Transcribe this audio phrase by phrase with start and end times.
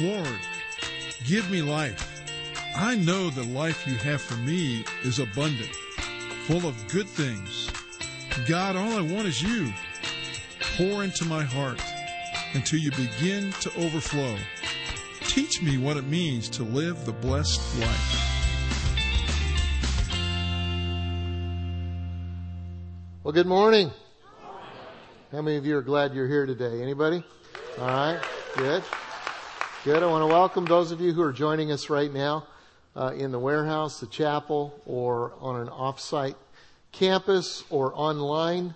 [0.00, 0.38] Lord,
[1.26, 2.22] give me life.
[2.76, 5.74] I know the life you have for me is abundant,
[6.46, 7.68] full of good things.
[8.46, 9.72] God, all I want is you.
[10.76, 11.82] Pour into my heart
[12.54, 14.36] until you begin to overflow.
[15.22, 18.28] Teach me what it means to live the blessed life.
[23.24, 23.90] Well, good morning.
[25.32, 26.80] How many of you are glad you're here today?
[26.80, 27.24] Anybody?
[27.78, 28.22] All right.
[28.56, 28.84] Good.
[29.84, 30.02] Good.
[30.02, 32.48] I want to welcome those of you who are joining us right now
[32.96, 36.34] uh, in the warehouse, the chapel, or on an off-site
[36.90, 38.74] campus or online.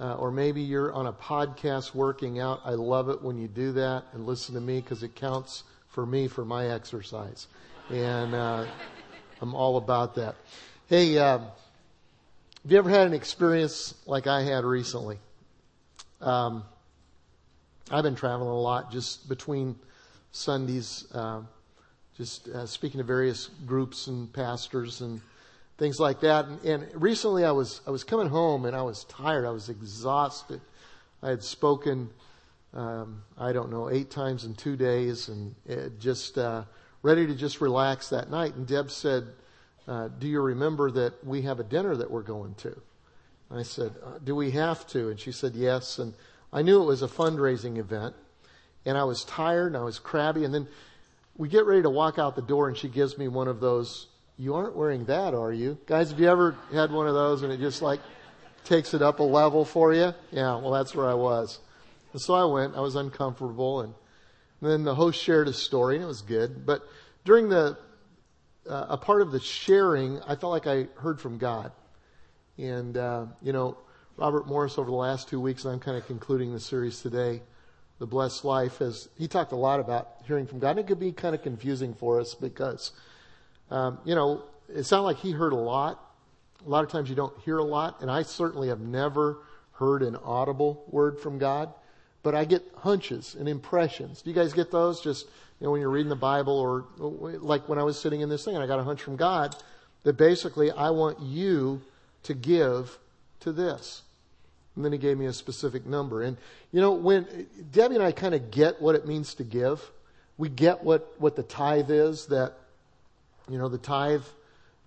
[0.00, 2.60] Uh, or maybe you're on a podcast working out.
[2.64, 6.04] I love it when you do that and listen to me because it counts for
[6.04, 7.46] me for my exercise.
[7.88, 8.66] And uh,
[9.40, 10.34] I'm all about that.
[10.88, 11.52] Hey, uh, have
[12.66, 15.18] you ever had an experience like I had recently?
[16.20, 16.64] Um,
[17.92, 19.76] I've been traveling a lot just between
[20.32, 21.42] Sundays, uh,
[22.16, 25.20] just uh, speaking to various groups and pastors and
[25.76, 26.46] things like that.
[26.46, 29.44] And, and recently, I was I was coming home and I was tired.
[29.44, 30.60] I was exhausted.
[31.22, 32.10] I had spoken,
[32.74, 35.54] um, I don't know, eight times in two days, and
[36.00, 36.64] just uh,
[37.02, 38.54] ready to just relax that night.
[38.54, 39.26] And Deb said,
[39.86, 42.80] uh, "Do you remember that we have a dinner that we're going to?"
[43.50, 46.14] I said, uh, "Do we have to?" And she said, "Yes." And
[46.54, 48.14] I knew it was a fundraising event,
[48.84, 50.44] and I was tired and I was crabby.
[50.44, 50.68] And then
[51.36, 54.08] we get ready to walk out the door, and she gives me one of those.
[54.38, 55.78] You aren't wearing that, are you?
[55.86, 58.00] Guys, have you ever had one of those and it just like
[58.64, 60.12] takes it up a level for you?
[60.30, 61.58] Yeah, well, that's where I was.
[62.12, 62.76] And so I went.
[62.76, 63.94] I was uncomfortable, and,
[64.60, 66.64] then the host shared a story, and it was good.
[66.64, 66.86] But
[67.24, 67.76] during the
[68.68, 71.72] uh, a part of the sharing, I felt like I heard from God,
[72.58, 73.76] and uh, you know
[74.16, 77.42] Robert Morris over the last two weeks, and I'm kind of concluding the series today,
[78.02, 80.70] The Blessed Life, as he talked a lot about hearing from God.
[80.70, 82.90] And it could be kind of confusing for us because,
[83.70, 86.00] um, you know, it sounded like he heard a lot.
[86.66, 89.38] A lot of times you don't hear a lot, and I certainly have never
[89.74, 91.72] heard an audible word from God,
[92.24, 94.20] but I get hunches and impressions.
[94.20, 95.00] Do you guys get those?
[95.00, 95.26] Just,
[95.60, 98.44] you know, when you're reading the Bible or like when I was sitting in this
[98.44, 99.54] thing and I got a hunch from God
[100.02, 101.82] that basically I want you
[102.24, 102.98] to give
[103.38, 104.02] to this.
[104.74, 106.22] And then he gave me a specific number.
[106.22, 106.36] And,
[106.72, 109.90] you know, when Debbie and I kind of get what it means to give,
[110.38, 112.54] we get what, what the tithe is that,
[113.50, 114.24] you know, the tithe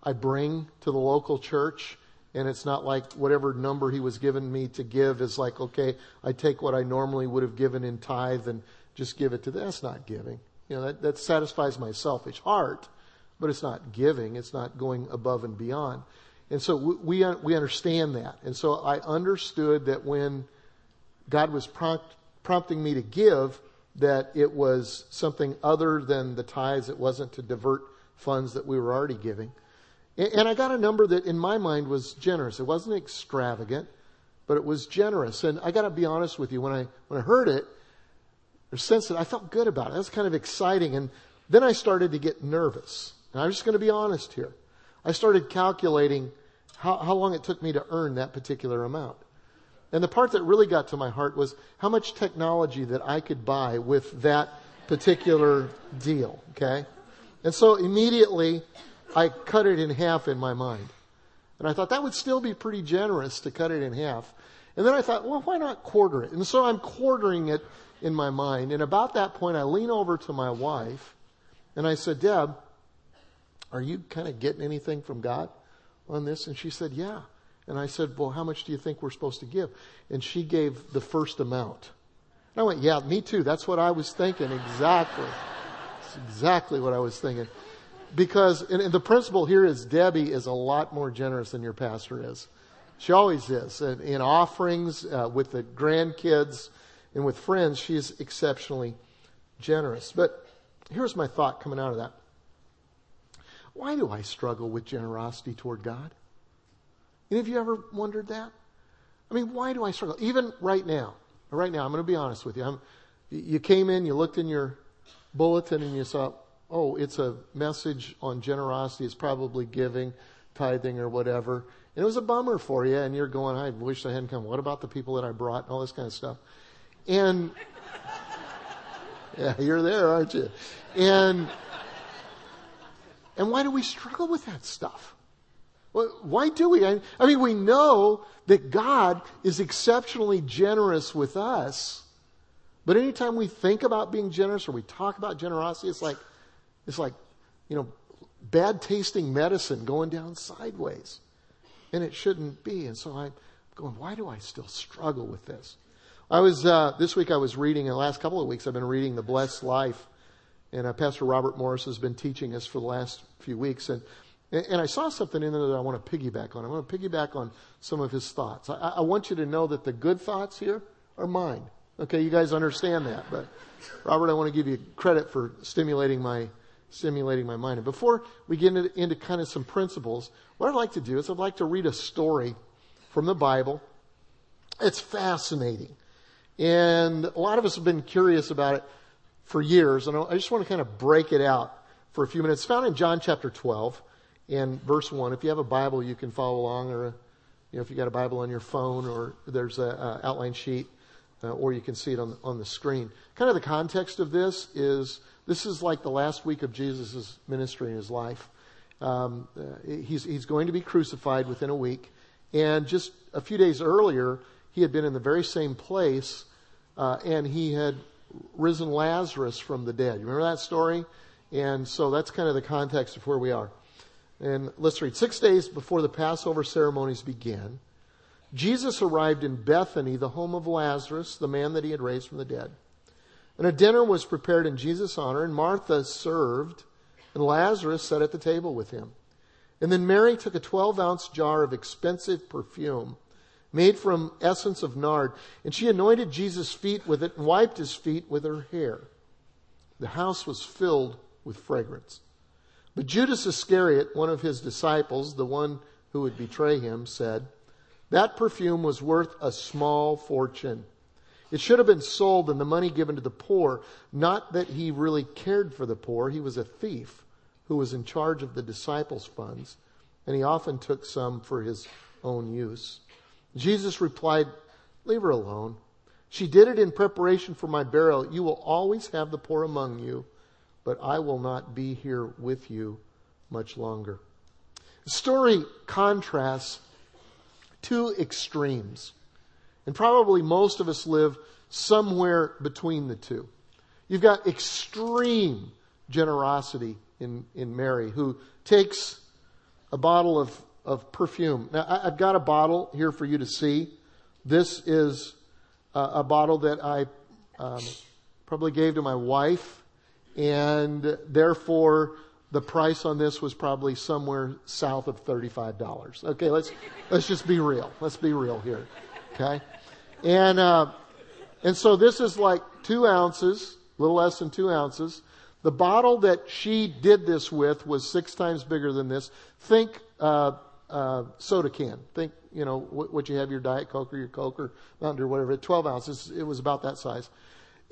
[0.02, 1.98] I bring to the local church.
[2.34, 5.96] And it's not like whatever number he was giving me to give is like, okay,
[6.24, 8.62] I take what I normally would have given in tithe and
[8.96, 9.64] just give it to them.
[9.64, 10.40] That's not giving.
[10.68, 12.90] You know, that, that satisfies my selfish heart,
[13.40, 14.36] but it's not giving.
[14.36, 16.02] It's not going above and beyond.
[16.50, 18.38] And so we, we understand that.
[18.44, 20.46] And so I understood that when
[21.30, 22.06] God was prompt,
[22.44, 23.60] prompting me to give,
[23.96, 26.90] that it was something other than the tithes.
[26.90, 27.82] It wasn't to divert
[28.16, 29.52] funds that we were already giving.
[30.18, 32.60] And, and I got a number that in my mind was generous.
[32.60, 33.88] It wasn't extravagant,
[34.48, 35.44] but it was generous.
[35.44, 37.66] And I got to be honest with you, when I, when I heard it,
[38.72, 39.92] or sensed it, I felt good about it.
[39.94, 40.96] That was kind of exciting.
[40.96, 41.10] And
[41.50, 43.14] then I started to get nervous.
[43.34, 44.54] And I'm just going to be honest here.
[45.06, 46.32] I started calculating
[46.78, 49.18] how, how long it took me to earn that particular amount.
[49.92, 53.22] And the part that really got to my heart was how much technology that I
[53.22, 54.50] could buy with that
[54.88, 56.86] particular deal, okay?
[57.44, 58.62] And so immediately
[59.16, 60.90] I cut it in half in my mind.
[61.60, 64.34] And I thought that would still be pretty generous to cut it in half.
[64.76, 66.32] And then I thought, well, why not quarter it?
[66.32, 67.62] And so I'm quartering it
[68.02, 68.74] in my mind.
[68.74, 71.16] And about that point, I lean over to my wife
[71.76, 72.56] and I said, Deb,
[73.72, 75.50] are you kind of getting anything from God
[76.08, 76.48] on this?
[76.48, 77.22] And she said, Yeah.
[77.68, 79.70] And I said, Well, how much do you think we're supposed to give?
[80.10, 81.90] And she gave the first amount.
[82.56, 83.44] And I went, Yeah, me too.
[83.44, 84.52] That's what I was thinking.
[84.52, 85.26] Exactly.
[85.26, 87.48] That's exactly what I was thinking.
[88.16, 91.74] Because, and, and the principle here is Debbie is a lot more generous than your
[91.74, 92.48] pastor is.
[92.98, 93.82] She always is.
[93.82, 96.70] And in offerings, uh, with the grandkids,
[97.14, 98.94] and with friends, she is exceptionally
[99.60, 100.12] generous.
[100.12, 100.46] But
[100.92, 102.14] here's my thought coming out of that.
[103.76, 106.12] Why do I struggle with generosity toward God?
[107.30, 108.52] Any of you ever wondered that?
[109.30, 110.16] I mean, why do I struggle?
[110.20, 111.16] Even right now,
[111.52, 112.64] right now, I'm going to be honest with you.
[112.64, 112.82] I'm,
[113.30, 114.78] you came in, you looked in your
[115.34, 116.32] bulletin, and you saw,
[116.72, 119.04] oh, it's a message on generosity.
[119.04, 120.14] It's probably giving,
[120.54, 121.66] tithing, or whatever.
[121.98, 124.46] And it was a bummer for you, and you're going, I wish I hadn't come.
[124.46, 126.38] What about the people that I brought, and all this kind of stuff?
[127.10, 127.52] And,
[129.38, 130.50] yeah, you're there, aren't you?
[130.96, 131.50] And,
[133.38, 135.14] and why do we struggle with that stuff?
[135.94, 136.86] Well, why do we?
[136.86, 142.04] I, I mean, we know that God is exceptionally generous with us,
[142.86, 146.18] But anytime we think about being generous or we talk about generosity, it's like,
[146.86, 147.14] it's like,
[147.68, 147.88] you know,
[148.42, 151.20] bad tasting medicine going down sideways.
[151.92, 152.86] And it shouldn't be.
[152.86, 153.34] And so I'm
[153.74, 155.78] going, why do I still struggle with this?
[156.30, 158.74] I was, uh, this week I was reading, in the last couple of weeks I've
[158.74, 160.08] been reading The Blessed Life.
[160.76, 163.88] And uh, Pastor Robert Morris has been teaching us for the last few weeks.
[163.88, 164.02] And,
[164.52, 166.66] and I saw something in there that I want to piggyback on.
[166.66, 167.50] I want to piggyback on
[167.80, 168.70] some of his thoughts.
[168.70, 170.84] I, I want you to know that the good thoughts here
[171.18, 171.64] are mine.
[171.98, 173.24] Okay, you guys understand that.
[173.32, 173.48] But
[174.04, 176.50] Robert, I want to give you credit for stimulating my
[176.90, 177.78] stimulating my mind.
[177.78, 181.18] And before we get into, into kind of some principles, what I'd like to do
[181.18, 182.54] is I'd like to read a story
[183.12, 183.82] from the Bible.
[184.82, 185.96] It's fascinating.
[186.60, 188.84] And a lot of us have been curious about it
[189.46, 190.08] for years.
[190.08, 191.78] And I just want to kind of break it out
[192.12, 192.62] for a few minutes.
[192.62, 194.02] It's found in John chapter 12
[194.50, 195.34] and verse 1.
[195.34, 197.16] If you have a Bible, you can follow along or,
[197.72, 200.88] you know, if you got a Bible on your phone or there's a, outline sheet,
[201.44, 203.12] uh, or you can see it on, on the screen.
[203.36, 207.38] Kind of the context of this is this is like the last week of Jesus'
[207.48, 208.50] ministry in his life.
[209.02, 212.12] Um, uh, he's, he's going to be crucified within a week.
[212.54, 214.40] And just a few days earlier,
[214.72, 216.46] he had been in the very same place
[216.98, 217.96] uh, and he had
[218.54, 220.20] risen Lazarus from the dead.
[220.20, 221.06] You remember that story?
[221.52, 223.72] And so that's kind of the context of where we are.
[224.40, 225.16] And let's read.
[225.16, 227.80] Six days before the Passover ceremonies began,
[228.54, 232.38] Jesus arrived in Bethany, the home of Lazarus, the man that he had raised from
[232.38, 232.72] the dead.
[233.58, 236.84] And a dinner was prepared in Jesus' honor, and Martha served,
[237.34, 239.14] and Lazarus sat at the table with him.
[239.82, 243.18] And then Mary took a 12 ounce jar of expensive perfume
[243.76, 245.34] made from essence of nard,
[245.66, 249.02] and she anointed Jesus' feet with it and wiped his feet with her hair.
[250.00, 252.22] The house was filled with fragrance.
[252.96, 255.80] But Judas Iscariot, one of his disciples, the one
[256.12, 257.48] who would betray him, said,
[258.10, 260.86] That perfume was worth a small fortune.
[261.52, 263.82] It should have been sold and the money given to the poor.
[264.14, 266.30] Not that he really cared for the poor.
[266.30, 267.24] He was a thief
[267.68, 269.76] who was in charge of the disciples' funds,
[270.26, 271.88] and he often took some for his
[272.24, 273.00] own use.
[273.56, 274.48] Jesus replied,
[275.06, 275.78] Leave her alone.
[276.30, 278.34] She did it in preparation for my burial.
[278.34, 280.26] You will always have the poor among you,
[280.84, 283.00] but I will not be here with you
[283.50, 284.20] much longer.
[285.06, 286.80] The story contrasts
[287.82, 289.14] two extremes.
[289.86, 291.38] And probably most of us live
[291.70, 293.48] somewhere between the two.
[294.08, 295.72] You've got extreme
[296.10, 299.20] generosity in, in Mary, who takes
[299.92, 301.70] a bottle of, of perfume.
[301.74, 303.90] Now, I, have got a bottle here for you to see.
[304.46, 305.34] This is
[305.94, 307.06] a, a bottle that I
[307.58, 307.82] um,
[308.46, 309.84] probably gave to my wife,
[310.38, 312.18] and therefore
[312.52, 316.24] the price on this was probably somewhere south of $35.
[316.24, 316.72] Okay, let's,
[317.10, 317.92] let's just be real.
[318.00, 318.88] Let's be real here.
[319.34, 319.62] Okay?
[320.24, 320.92] And, uh,
[321.64, 325.22] and so this is like two ounces, a little less than two ounces.
[325.64, 329.32] The bottle that she did this with was six times bigger than this.
[329.62, 330.54] Think uh,
[330.90, 332.00] uh, soda can.
[332.14, 335.24] Think, you know, what, what, you have your Diet Coke or your Coke or Mountain
[335.24, 335.56] Dew whatever.
[335.58, 336.32] 12 ounces.
[336.36, 337.30] It was about that size.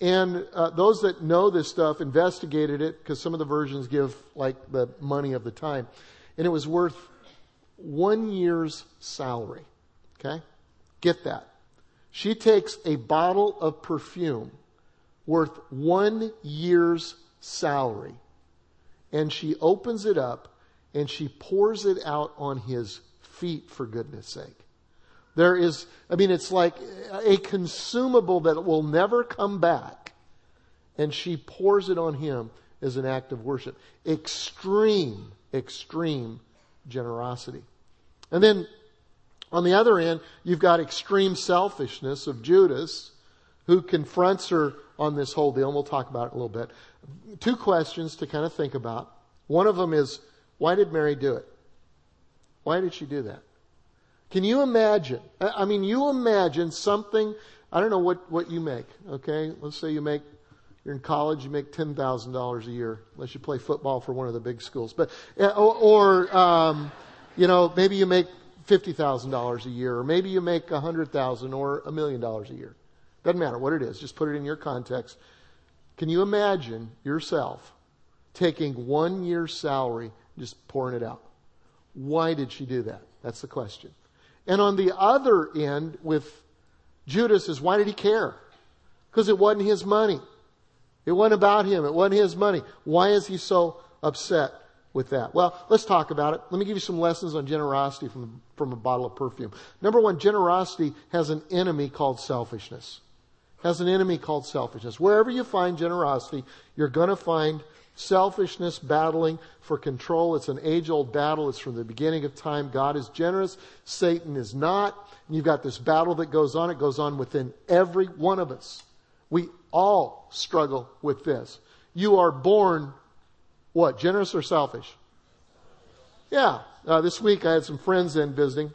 [0.01, 4.15] And uh, those that know this stuff investigated it because some of the versions give
[4.35, 5.87] like the money of the time.
[6.37, 6.97] And it was worth
[7.77, 9.63] one year's salary.
[10.19, 10.41] Okay?
[11.01, 11.47] Get that.
[12.11, 14.51] She takes a bottle of perfume
[15.25, 18.13] worth one year's salary
[19.13, 20.49] and she opens it up
[20.93, 24.57] and she pours it out on his feet for goodness sake.
[25.35, 26.75] There is, I mean, it's like
[27.25, 30.13] a consumable that will never come back.
[30.97, 33.75] And she pours it on him as an act of worship.
[34.05, 36.39] Extreme, extreme
[36.87, 37.63] generosity.
[38.29, 38.67] And then
[39.51, 43.11] on the other end, you've got extreme selfishness of Judas,
[43.65, 46.69] who confronts her on this whole deal, and we'll talk about it a little bit.
[47.39, 49.11] Two questions to kind of think about.
[49.47, 50.19] One of them is,
[50.63, 51.45] why did Mary do it?
[52.63, 53.41] Why did she do that?
[54.31, 55.19] Can you imagine?
[55.41, 57.35] I mean, you imagine something,
[57.69, 59.51] I don't know what, what you make, okay?
[59.59, 60.21] Let's say you make,
[60.85, 64.33] you're in college, you make $10,000 a year, unless you play football for one of
[64.33, 64.93] the big schools.
[64.93, 66.93] But, or, or um,
[67.35, 68.27] you know, maybe you make
[68.69, 72.77] $50,000 a year, or maybe you make 100000 or a million dollars a year.
[73.25, 75.17] Doesn't matter what it is, just put it in your context.
[75.97, 77.73] Can you imagine yourself
[78.33, 81.21] taking one year's salary just pouring it out?
[81.93, 83.01] Why did she do that?
[83.23, 83.91] That's the question.
[84.47, 86.41] And on the other end with
[87.07, 88.35] Judas is why did he care?
[89.11, 90.19] Because it wasn't his money.
[91.05, 91.85] It wasn't about him.
[91.85, 92.61] It wasn't his money.
[92.83, 94.53] Why is he so upset?
[94.93, 95.33] with that?
[95.33, 96.41] Well, let's talk about it.
[96.49, 99.51] Let me give you some lessons on generosity from, from a bottle of perfume.
[99.81, 103.01] Number one, generosity has an enemy called selfishness.
[103.63, 104.99] has an enemy called selfishness.
[104.99, 106.43] Wherever you find generosity,
[106.75, 107.63] you're going to find
[107.95, 110.35] selfishness battling for control.
[110.35, 111.49] It's an age old battle.
[111.49, 112.69] It's from the beginning of time.
[112.71, 113.57] God is generous.
[113.85, 114.95] Satan is not.
[115.27, 116.69] And you've got this battle that goes on.
[116.69, 118.83] It goes on within every one of us.
[119.29, 121.59] We all struggle with this.
[121.93, 122.93] You are born,
[123.73, 124.91] what, generous or selfish?
[126.29, 126.61] Yeah.
[126.85, 128.71] Uh, this week I had some friends in visiting.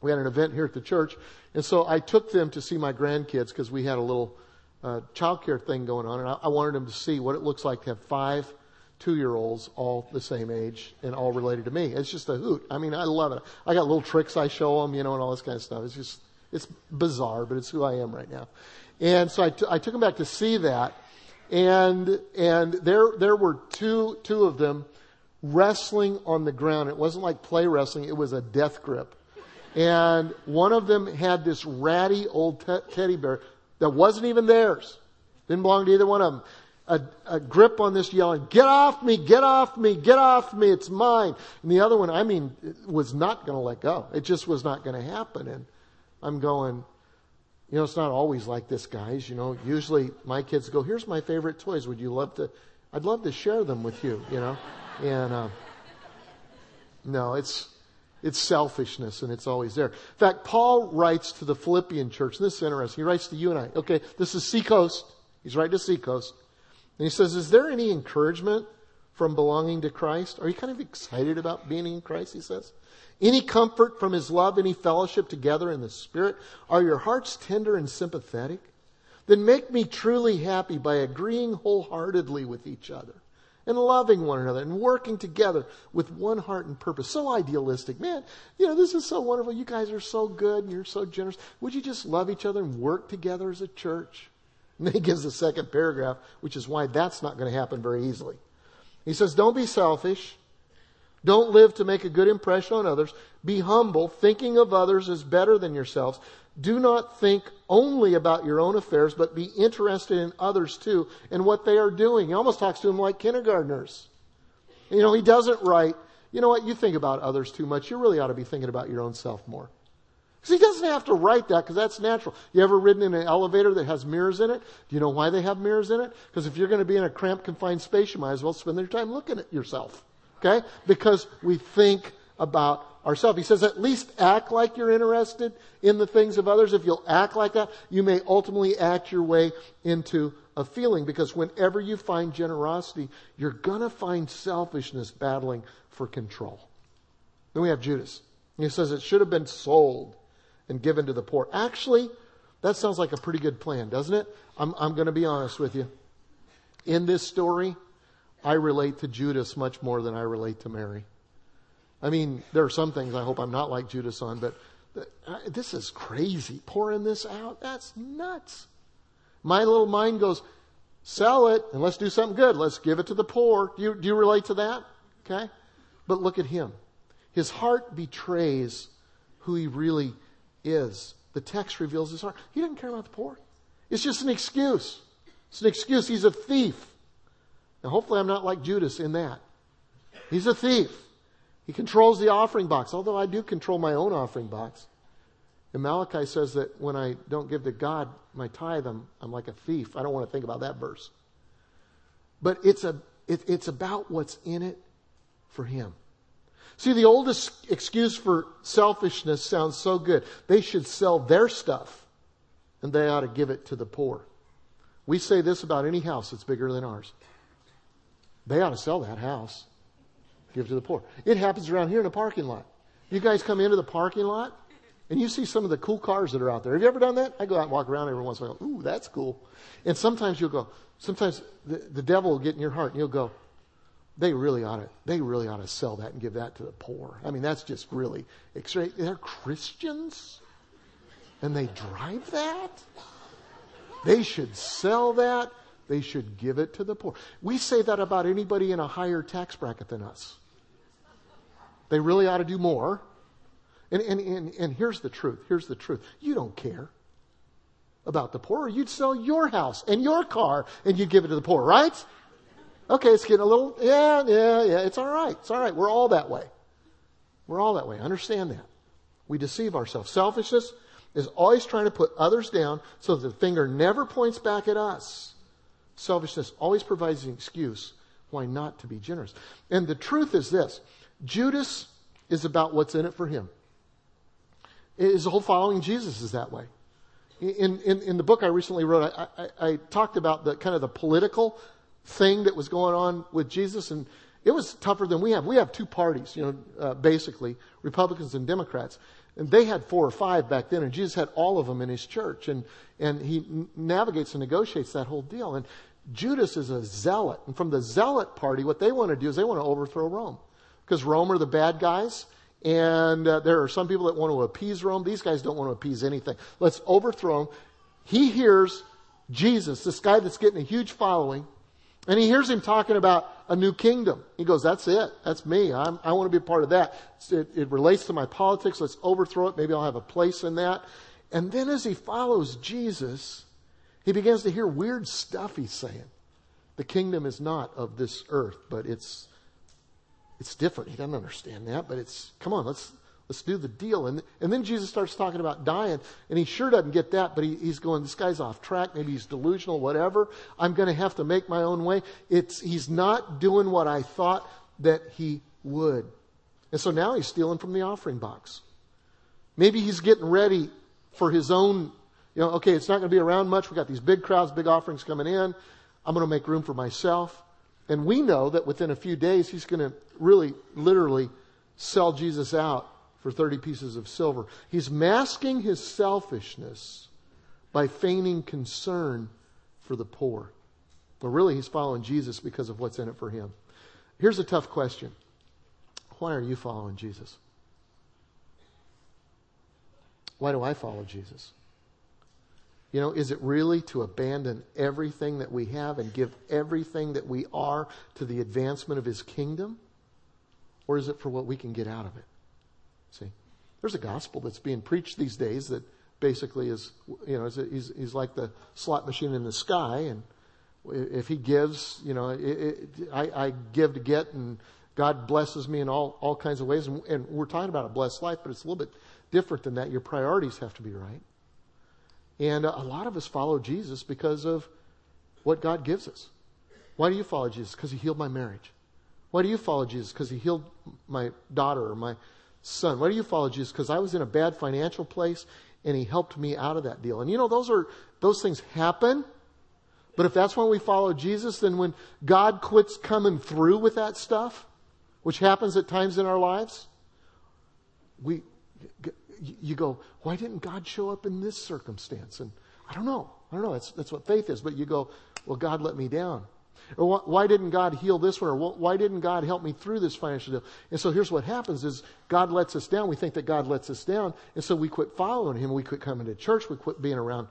[0.00, 1.16] We had an event here at the church.
[1.54, 4.36] And so I took them to see my grandkids because we had a little
[4.84, 6.20] uh, childcare thing going on.
[6.20, 8.46] And I, I wanted them to see what it looks like to have five
[9.00, 11.86] two year olds all the same age and all related to me.
[11.86, 12.64] It's just a hoot.
[12.70, 13.42] I mean, I love it.
[13.66, 15.84] I got little tricks I show them, you know, and all this kind of stuff.
[15.84, 16.20] It's just,
[16.52, 18.48] it's bizarre, but it's who I am right now.
[19.00, 20.94] And so I, t- I took them back to see that.
[21.50, 24.86] And, and there, there were two, two of them
[25.42, 26.88] wrestling on the ground.
[26.88, 28.04] It wasn't like play wrestling.
[28.04, 29.14] It was a death grip.
[29.74, 33.40] And one of them had this ratty old te- teddy bear
[33.78, 34.98] that wasn't even theirs.
[35.48, 36.42] Didn't belong to either one of them.
[36.86, 40.68] A, a, grip on this yelling, get off me, get off me, get off me,
[40.68, 41.34] it's mine.
[41.62, 42.54] And the other one, I mean,
[42.86, 44.06] was not going to let go.
[44.12, 45.48] It just was not going to happen.
[45.48, 45.64] And
[46.22, 46.84] I'm going,
[47.70, 49.30] you know, it's not always like this, guys.
[49.30, 51.88] You know, usually my kids go, here's my favorite toys.
[51.88, 52.50] Would you love to?
[52.92, 54.56] I'd love to share them with you, you know.
[55.02, 55.48] And, uh,
[57.04, 57.73] no, it's,
[58.24, 59.88] it's selfishness and it's always there.
[59.88, 63.04] In fact, Paul writes to the Philippian church, and this is interesting.
[63.04, 63.68] He writes to you and I.
[63.76, 65.04] Okay, this is Seacoast.
[65.42, 66.32] He's writing to Seacoast.
[66.98, 68.66] And he says, Is there any encouragement
[69.12, 70.38] from belonging to Christ?
[70.40, 72.32] Are you kind of excited about being in Christ?
[72.32, 72.72] He says.
[73.20, 76.36] Any comfort from his love, any fellowship together in the Spirit?
[76.70, 78.60] Are your hearts tender and sympathetic?
[79.26, 83.14] Then make me truly happy by agreeing wholeheartedly with each other
[83.66, 87.08] and loving one another and working together with one heart and purpose.
[87.08, 88.00] So idealistic.
[88.00, 88.24] Man,
[88.58, 89.52] you know, this is so wonderful.
[89.52, 91.38] You guys are so good and you're so generous.
[91.60, 94.30] Would you just love each other and work together as a church?
[94.76, 97.80] And then he gives the second paragraph, which is why that's not going to happen
[97.80, 98.34] very easily.
[99.04, 100.36] He says, Don't be selfish.
[101.24, 103.14] Don't live to make a good impression on others.
[103.44, 106.18] Be humble, thinking of others as better than yourselves.
[106.60, 111.44] Do not think only about your own affairs, but be interested in others too and
[111.44, 112.28] what they are doing.
[112.28, 114.06] He almost talks to them like kindergartners.
[114.90, 115.96] You know, he doesn't write,
[116.30, 117.90] you know what, you think about others too much.
[117.90, 119.68] You really ought to be thinking about your own self more.
[120.40, 122.34] Because he doesn't have to write that because that's natural.
[122.52, 124.60] You ever ridden in an elevator that has mirrors in it?
[124.60, 126.12] Do you know why they have mirrors in it?
[126.30, 128.52] Because if you're going to be in a cramped, confined space, you might as well
[128.52, 130.04] spend your time looking at yourself.
[130.44, 130.64] Okay?
[130.86, 133.38] Because we think about ourselves.
[133.38, 136.72] He says, at least act like you're interested in the things of others.
[136.72, 141.34] If you'll act like that, you may ultimately act your way into a feeling because
[141.34, 146.60] whenever you find generosity, you're gonna find selfishness battling for control.
[147.52, 148.22] Then we have Judas.
[148.56, 150.14] He says it should have been sold
[150.68, 151.48] and given to the poor.
[151.52, 152.08] Actually,
[152.62, 154.26] that sounds like a pretty good plan, doesn't it?
[154.56, 155.90] I'm, I'm going to be honest with you.
[156.86, 157.76] In this story,
[158.44, 161.04] I relate to Judas much more than I relate to Mary.
[162.04, 164.54] I mean, there are some things I hope I'm not like Judas on, but
[165.48, 166.60] this is crazy.
[166.66, 168.66] Pouring this out, that's nuts.
[169.42, 170.42] My little mind goes,
[171.02, 172.56] sell it and let's do something good.
[172.56, 173.72] Let's give it to the poor.
[173.78, 174.82] Do you, do you relate to that?
[175.24, 175.50] Okay?
[176.06, 176.74] But look at him.
[177.32, 178.88] His heart betrays
[179.38, 180.12] who he really
[180.62, 181.14] is.
[181.32, 182.36] The text reveals his heart.
[182.52, 183.38] He doesn't care about the poor.
[183.88, 185.00] It's just an excuse.
[185.48, 186.06] It's an excuse.
[186.06, 186.86] He's a thief.
[187.82, 189.38] Now, hopefully, I'm not like Judas in that.
[190.28, 190.90] He's a thief.
[191.66, 194.86] He controls the offering box, although I do control my own offering box.
[195.72, 199.48] And Malachi says that when I don't give to God my tithe, I'm, I'm like
[199.48, 199.96] a thief.
[199.96, 201.10] I don't want to think about that verse.
[202.42, 204.78] But it's, a, it, it's about what's in it
[205.48, 205.94] for him.
[206.76, 210.24] See, the oldest excuse for selfishness sounds so good.
[210.48, 212.04] They should sell their stuff
[212.82, 214.22] and they ought to give it to the poor.
[215.06, 217.12] We say this about any house that's bigger than ours.
[218.46, 219.64] They ought to sell that house
[220.54, 221.02] give to the poor.
[221.24, 222.66] It happens around here in a parking lot.
[223.10, 224.56] You guys come into the parking lot
[225.10, 226.72] and you see some of the cool cars that are out there.
[226.72, 227.34] Have you ever done that?
[227.38, 228.68] I go out and walk around every once in a while.
[228.68, 229.38] Ooh, that's cool.
[229.84, 230.68] And sometimes you'll go,
[230.98, 233.30] sometimes the, the devil will get in your heart and you'll go,
[234.16, 236.72] they really ought to, they really ought to sell that and give that to the
[236.72, 237.18] poor.
[237.24, 238.24] I mean, that's just really.
[238.54, 240.40] They're Christians
[241.42, 242.82] and they drive that.
[244.04, 245.50] They should sell that.
[245.88, 247.14] They should give it to the poor.
[247.42, 250.38] We say that about anybody in a higher tax bracket than us.
[251.88, 253.02] They really ought to do more.
[253.90, 255.40] And, and, and, and here's the truth.
[255.48, 256.00] Here's the truth.
[256.20, 256.90] You don't care
[258.06, 258.68] about the poor.
[258.68, 262.04] You'd sell your house and your car and you'd give it to the poor, right?
[262.90, 264.78] Okay, it's getting a little, yeah, yeah, yeah.
[264.80, 265.32] It's all right.
[265.32, 265.74] It's all right.
[265.74, 266.44] We're all that way.
[267.46, 267.98] We're all that way.
[267.98, 268.66] Understand that.
[269.28, 270.10] We deceive ourselves.
[270.10, 270.72] Selfishness
[271.14, 274.76] is always trying to put others down so that the finger never points back at
[274.76, 275.34] us.
[275.96, 277.92] Selfishness always provides an excuse
[278.30, 279.32] why not to be generous.
[279.70, 280.80] And the truth is this
[281.24, 281.86] Judas
[282.28, 283.48] is about what's in it for him.
[284.96, 286.64] His whole following Jesus is that way.
[287.40, 290.74] In, in, in the book I recently wrote, I, I, I talked about the kind
[290.74, 291.58] of the political
[292.04, 294.06] thing that was going on with Jesus, and
[294.44, 295.44] it was tougher than we have.
[295.44, 298.98] We have two parties, you know, uh, basically Republicans and Democrats,
[299.36, 301.88] and they had four or five back then, and Jesus had all of them in
[301.88, 302.64] his church, and
[303.00, 303.44] and he
[303.76, 305.56] navigates and negotiates that whole deal.
[305.56, 305.66] And
[306.12, 309.36] Judas is a zealot, and from the zealot party, what they want to do is
[309.36, 310.38] they want to overthrow Rome,
[310.84, 312.26] because Rome are the bad guys,
[312.64, 315.04] and uh, there are some people that want to appease Rome.
[315.04, 316.36] These guys don't want to appease anything.
[316.60, 317.48] Let's overthrow him.
[318.04, 318.82] He hears
[319.30, 321.46] Jesus, this guy that's getting a huge following,
[322.06, 324.22] and he hears him talking about a new kingdom.
[324.36, 325.10] He goes, That's it.
[325.24, 325.72] That's me.
[325.72, 326.94] I'm, i want to be a part of that.
[327.30, 328.80] It, it relates to my politics.
[328.80, 329.56] Let's overthrow it.
[329.56, 330.82] Maybe I'll have a place in that.
[331.32, 333.44] And then as he follows Jesus,
[334.04, 336.04] he begins to hear weird stuff he's saying.
[336.76, 339.28] The kingdom is not of this earth, but it's
[340.44, 340.90] it's different.
[340.90, 342.92] He doesn't understand that, but it's, come on, let's,
[343.30, 344.08] let's do the deal.
[344.08, 345.98] And, and then Jesus starts talking about dying,
[346.28, 348.94] and he sure doesn't get that, but he, he's going, this guy's off track.
[348.94, 350.28] Maybe he's delusional, whatever.
[350.58, 352.02] I'm going to have to make my own way.
[352.28, 354.46] It's, he's not doing what I thought
[354.80, 356.04] that he would.
[356.72, 358.60] And so now he's stealing from the offering box.
[359.56, 360.68] Maybe he's getting ready
[361.12, 361.90] for his own,
[362.34, 363.70] you know, okay, it's not going to be around much.
[363.70, 365.54] We've got these big crowds, big offerings coming in.
[366.04, 367.40] I'm going to make room for myself.
[367.88, 371.28] And we know that within a few days, he's going to really, literally
[371.76, 372.88] sell Jesus out
[373.20, 374.46] for 30 pieces of silver.
[374.70, 377.08] He's masking his selfishness
[377.72, 379.28] by feigning concern
[379.80, 380.50] for the poor.
[381.20, 383.52] But really, he's following Jesus because of what's in it for him.
[384.18, 385.12] Here's a tough question
[386.18, 387.36] Why are you following Jesus?
[390.38, 391.52] Why do I follow Jesus?
[392.94, 397.26] You know, is it really to abandon everything that we have and give everything that
[397.26, 399.80] we are to the advancement of His kingdom?
[400.86, 402.24] Or is it for what we can get out of it?
[403.10, 403.32] See,
[403.80, 405.82] there's a gospel that's being preached these days that
[406.20, 406.92] basically is,
[407.26, 409.98] you know, he's, he's like the slot machine in the sky.
[410.02, 410.22] And
[410.88, 414.58] if he gives, you know, it, it, I, I give to get and
[414.94, 416.86] God blesses me in all, all kinds of ways.
[416.86, 418.94] And, and we're talking about a blessed life, but it's a little bit
[419.32, 419.90] different than that.
[419.90, 421.20] Your priorities have to be right.
[422.38, 424.68] And a lot of us follow Jesus because of
[425.44, 426.28] what God gives us.
[426.96, 427.74] Why do you follow Jesus?
[427.74, 428.72] Because he healed my marriage.
[429.30, 430.12] Why do you follow Jesus?
[430.12, 430.64] Because he healed
[431.08, 432.16] my daughter or my
[432.62, 432.98] son.
[432.98, 433.72] Why do you follow Jesus?
[433.72, 435.46] Because I was in a bad financial place
[435.84, 437.20] and he helped me out of that deal.
[437.20, 437.86] And you know, those are,
[438.20, 439.24] those things happen.
[440.16, 441.94] But if that's when we follow Jesus, then when
[442.24, 444.66] God quits coming through with that stuff,
[445.22, 446.86] which happens at times in our lives,
[448.22, 448.42] we,
[449.60, 452.40] you go, why didn't God show up in this circumstance?
[452.40, 452.50] And
[452.88, 453.30] I don't know.
[453.50, 453.72] I don't know.
[453.72, 454.60] That's, that's what faith is.
[454.60, 455.10] But you go,
[455.46, 456.44] well, God let me down.
[456.96, 458.50] Or why didn't God heal this one?
[458.50, 460.64] Or why didn't God help me through this financial deal?
[460.90, 463.08] And so here's what happens is God lets us down.
[463.08, 464.34] We think that God lets us down.
[464.54, 465.72] And so we quit following him.
[465.72, 466.68] We quit coming to church.
[466.68, 467.48] We quit being around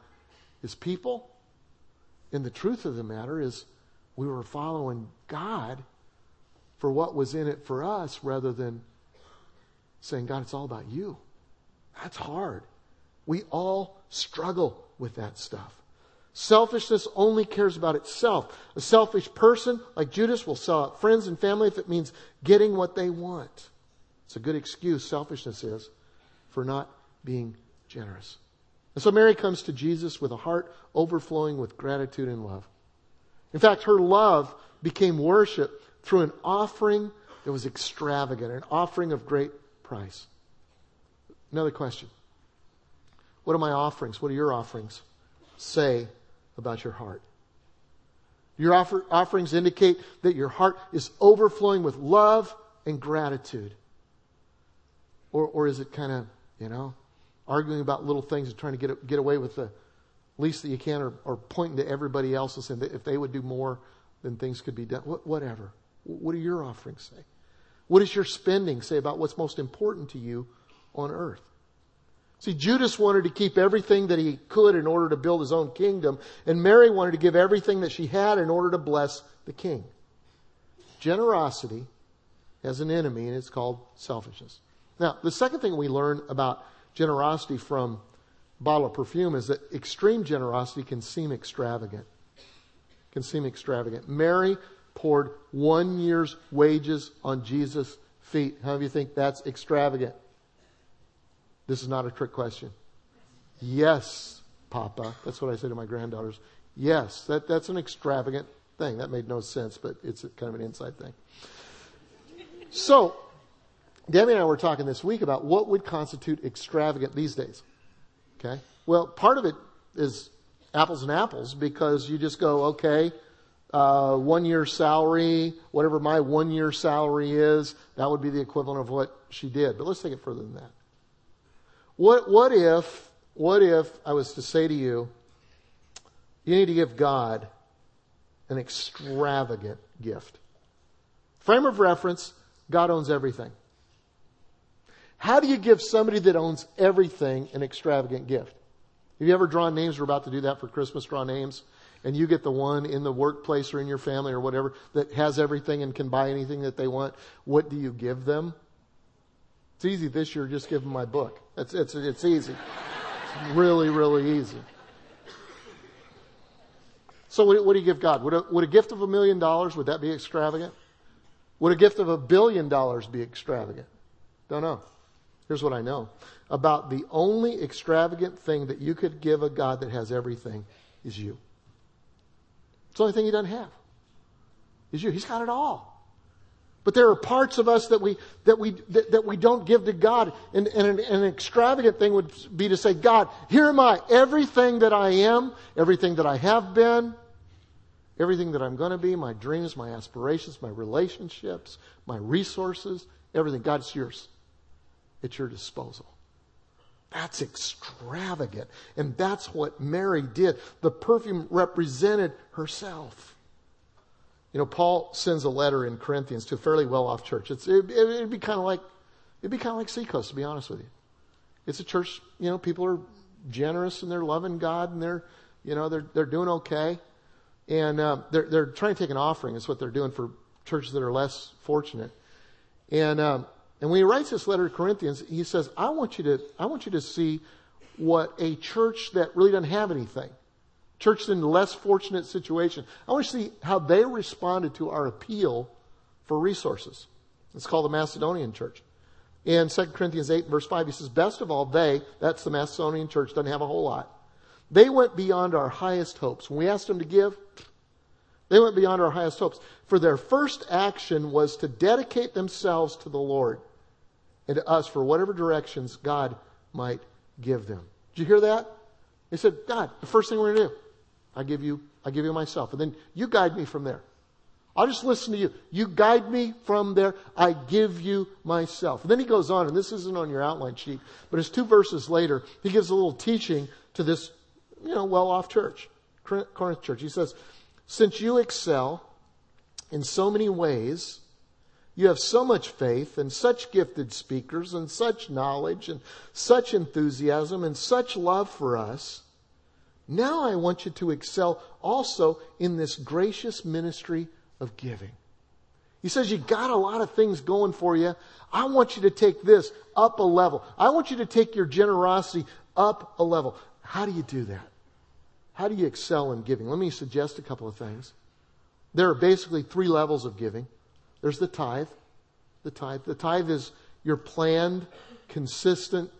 [0.61, 1.29] his people.
[2.31, 3.65] And the truth of the matter is
[4.15, 5.83] we were following God
[6.77, 8.81] for what was in it for us rather than
[10.01, 11.17] saying, God, it's all about you.
[12.01, 12.63] That's hard.
[13.25, 15.73] We all struggle with that stuff.
[16.33, 18.57] Selfishness only cares about itself.
[18.75, 22.11] A selfish person, like Judas, will sell out friends and family if it means
[22.43, 23.69] getting what they want.
[24.25, 25.89] It's a good excuse, selfishness is,
[26.49, 26.89] for not
[27.23, 27.55] being
[27.87, 28.37] generous.
[28.95, 32.67] And so Mary comes to Jesus with a heart overflowing with gratitude and love.
[33.53, 37.11] In fact, her love became worship through an offering
[37.45, 39.51] that was extravagant, an offering of great
[39.83, 40.27] price.
[41.53, 42.09] Another question.
[43.43, 45.01] What are my offerings, what are your offerings
[45.55, 46.07] say
[46.57, 47.21] about your heart?
[48.57, 52.53] Your offer, offerings indicate that your heart is overflowing with love
[52.85, 53.73] and gratitude.
[55.31, 56.27] Or, or is it kind of,
[56.59, 56.95] you know,
[57.47, 59.69] arguing about little things and trying to get, get away with the
[60.39, 63.17] least that you can or, or pointing to everybody else and saying that if they
[63.17, 63.79] would do more,
[64.23, 65.01] then things could be done?
[65.05, 65.71] What, whatever.
[66.03, 67.21] What do your offerings say?
[67.87, 70.47] What does your spending say about what's most important to you
[70.95, 71.41] on earth.
[72.39, 75.71] See, Judas wanted to keep everything that he could in order to build his own
[75.71, 79.53] kingdom, and Mary wanted to give everything that she had in order to bless the
[79.53, 79.85] king.
[80.99, 81.85] Generosity
[82.63, 84.59] has an enemy, and it's called selfishness.
[84.99, 88.01] Now, the second thing we learn about generosity from
[88.59, 92.05] bottle of perfume is that extreme generosity can seem extravagant.
[93.11, 94.09] Can seem extravagant.
[94.09, 94.57] Mary
[94.95, 98.57] poured one year's wages on Jesus' feet.
[98.63, 100.15] How do you think that's extravagant?
[101.67, 102.71] This is not a trick question.
[103.61, 105.15] Yes, Papa.
[105.23, 106.39] That's what I say to my granddaughters.
[106.75, 108.47] Yes, that, that's an extravagant
[108.77, 108.97] thing.
[108.97, 111.13] That made no sense, but it's kind of an inside thing.
[112.71, 113.15] So,
[114.09, 117.61] Debbie and I were talking this week about what would constitute extravagant these days.
[118.39, 118.59] Okay?
[118.85, 119.55] Well, part of it
[119.95, 120.29] is
[120.73, 123.11] apples and apples because you just go, okay,
[123.73, 128.79] uh, one year salary, whatever my one year salary is, that would be the equivalent
[128.81, 129.77] of what she did.
[129.77, 130.71] But let's take it further than that.
[131.95, 135.09] What, what if, what if I was to say to you,
[136.43, 137.47] you need to give God
[138.49, 140.37] an extravagant gift?
[141.39, 142.33] Frame of reference,
[142.69, 143.51] God owns everything.
[145.17, 148.53] How do you give somebody that owns everything an extravagant gift?
[149.19, 149.97] Have you ever drawn names?
[149.97, 151.63] We're about to do that for Christmas, draw names.
[152.03, 155.13] And you get the one in the workplace or in your family or whatever that
[155.13, 157.13] has everything and can buy anything that they want.
[157.45, 158.53] What do you give them?
[159.75, 161.39] It's easy this year, just give them my book.
[161.57, 162.53] It's, it's, it's easy.
[162.53, 164.57] It's really, really easy.
[167.29, 168.23] So what, what do you give God?
[168.23, 170.73] Would a, would a gift of a million dollars, would that be extravagant?
[171.59, 173.87] Would a gift of a billion dollars be extravagant?
[174.49, 174.81] Don't know.
[175.47, 176.09] Here's what I know
[176.49, 180.65] about the only extravagant thing that you could give a God that has everything
[181.03, 181.37] is you.
[182.89, 183.69] It's the only thing he doesn't have.
[184.91, 185.11] Is you.
[185.11, 185.92] He's got it all.
[186.83, 189.85] But there are parts of us that we that we that, that we don't give
[189.85, 190.33] to God.
[190.53, 194.79] And, and an, an, extravagant thing would be to say, God, here am I, everything
[194.79, 197.15] that I am, everything that I have been,
[198.19, 203.61] everything that I'm going to be, my dreams, my aspirations, my relationships, my resources, everything.
[203.61, 204.27] God, it's yours
[205.23, 206.05] at your disposal.
[207.11, 208.69] That's extravagant.
[208.97, 210.57] And that's what Mary did.
[210.81, 213.32] The perfume represented herself.
[214.53, 217.51] You know, Paul sends a letter in Corinthians to a fairly well off church.
[217.51, 218.79] It's, it, would be kind of like,
[219.41, 220.85] it'd be kind of like Seacoast, to be honest with you.
[221.65, 222.99] It's a church, you know, people are
[223.49, 225.23] generous and they're loving God and they're,
[225.63, 226.99] you know, they're, they're doing okay.
[227.67, 230.29] And uh, they're, they're trying to take an offering, is what they're doing for
[230.65, 232.11] churches that are less fortunate.
[232.91, 233.47] And um,
[233.83, 236.67] and when he writes this letter to Corinthians, he says, I want you to, I
[236.67, 237.41] want you to see
[237.97, 240.29] what a church that really doesn't have anything,
[241.03, 245.69] church in less fortunate situation, I want to see how they responded to our appeal
[246.25, 247.07] for resources.
[247.53, 248.81] It's called the Macedonian church.
[249.43, 253.09] In 2 Corinthians 8 verse 5, he says, best of all, they, that's the Macedonian
[253.09, 254.09] church, doesn't have a whole lot.
[254.71, 256.49] They went beyond our highest hopes.
[256.49, 257.37] When we asked them to give,
[258.47, 259.59] they went beyond our highest hopes.
[259.87, 263.59] For their first action was to dedicate themselves to the Lord
[264.47, 266.35] and to us for whatever directions God
[266.71, 267.01] might
[267.41, 267.81] give them.
[268.15, 268.71] Did you hear that?
[269.29, 270.79] They said, God, the first thing we're going to do,
[271.35, 272.71] I give you, I give you myself.
[272.71, 274.01] And then you guide me from there.
[274.75, 275.53] I'll just listen to you.
[275.71, 277.15] You guide me from there.
[277.37, 279.03] I give you myself.
[279.03, 281.65] And then he goes on, and this isn't on your outline sheet, but it's two
[281.65, 282.43] verses later.
[282.63, 284.31] He gives a little teaching to this,
[284.83, 285.89] you know, well off church,
[286.23, 287.01] Corinth church.
[287.01, 287.35] He says,
[287.85, 289.07] since you excel
[289.91, 291.19] in so many ways,
[291.95, 297.63] you have so much faith and such gifted speakers and such knowledge and such enthusiasm
[297.63, 299.21] and such love for us.
[300.07, 304.27] Now I want you to excel also in this gracious ministry
[304.59, 305.11] of giving.
[306.01, 308.15] He says, You got a lot of things going for you.
[308.51, 310.63] I want you to take this up a level.
[310.77, 313.55] I want you to take your generosity up a level.
[313.81, 314.67] How do you do that?
[315.53, 316.67] How do you excel in giving?
[316.67, 318.11] Let me suggest a couple of things.
[318.93, 320.67] There are basically three levels of giving.
[321.21, 321.87] There's the tithe.
[322.63, 323.01] The tithe.
[323.05, 323.71] The tithe is
[324.03, 324.85] your planned,
[325.29, 326.11] consistent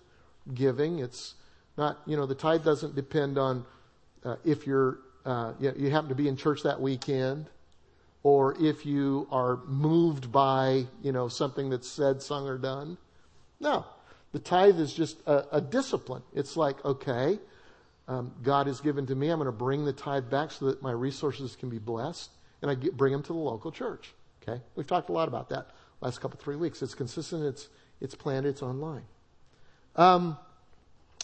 [0.53, 0.99] giving.
[0.99, 1.35] It's
[1.77, 3.65] not, you know, the tithe doesn't depend on
[4.25, 7.47] uh, if you're, uh, you, you happen to be in church that weekend
[8.23, 12.97] or if you are moved by, you know, something that's said, sung, or done.
[13.59, 13.86] No.
[14.31, 16.23] The tithe is just a, a discipline.
[16.33, 17.38] It's like, okay,
[18.07, 19.29] um, God has given to me.
[19.29, 22.31] I'm going to bring the tithe back so that my resources can be blessed,
[22.62, 24.13] and I get, bring them to the local church.
[24.41, 24.62] Okay?
[24.75, 25.67] We've talked a lot about that
[26.01, 26.81] last couple, three weeks.
[26.81, 27.69] It's consistent, it's,
[28.01, 29.03] it's planned, it's online.
[29.95, 30.38] Um,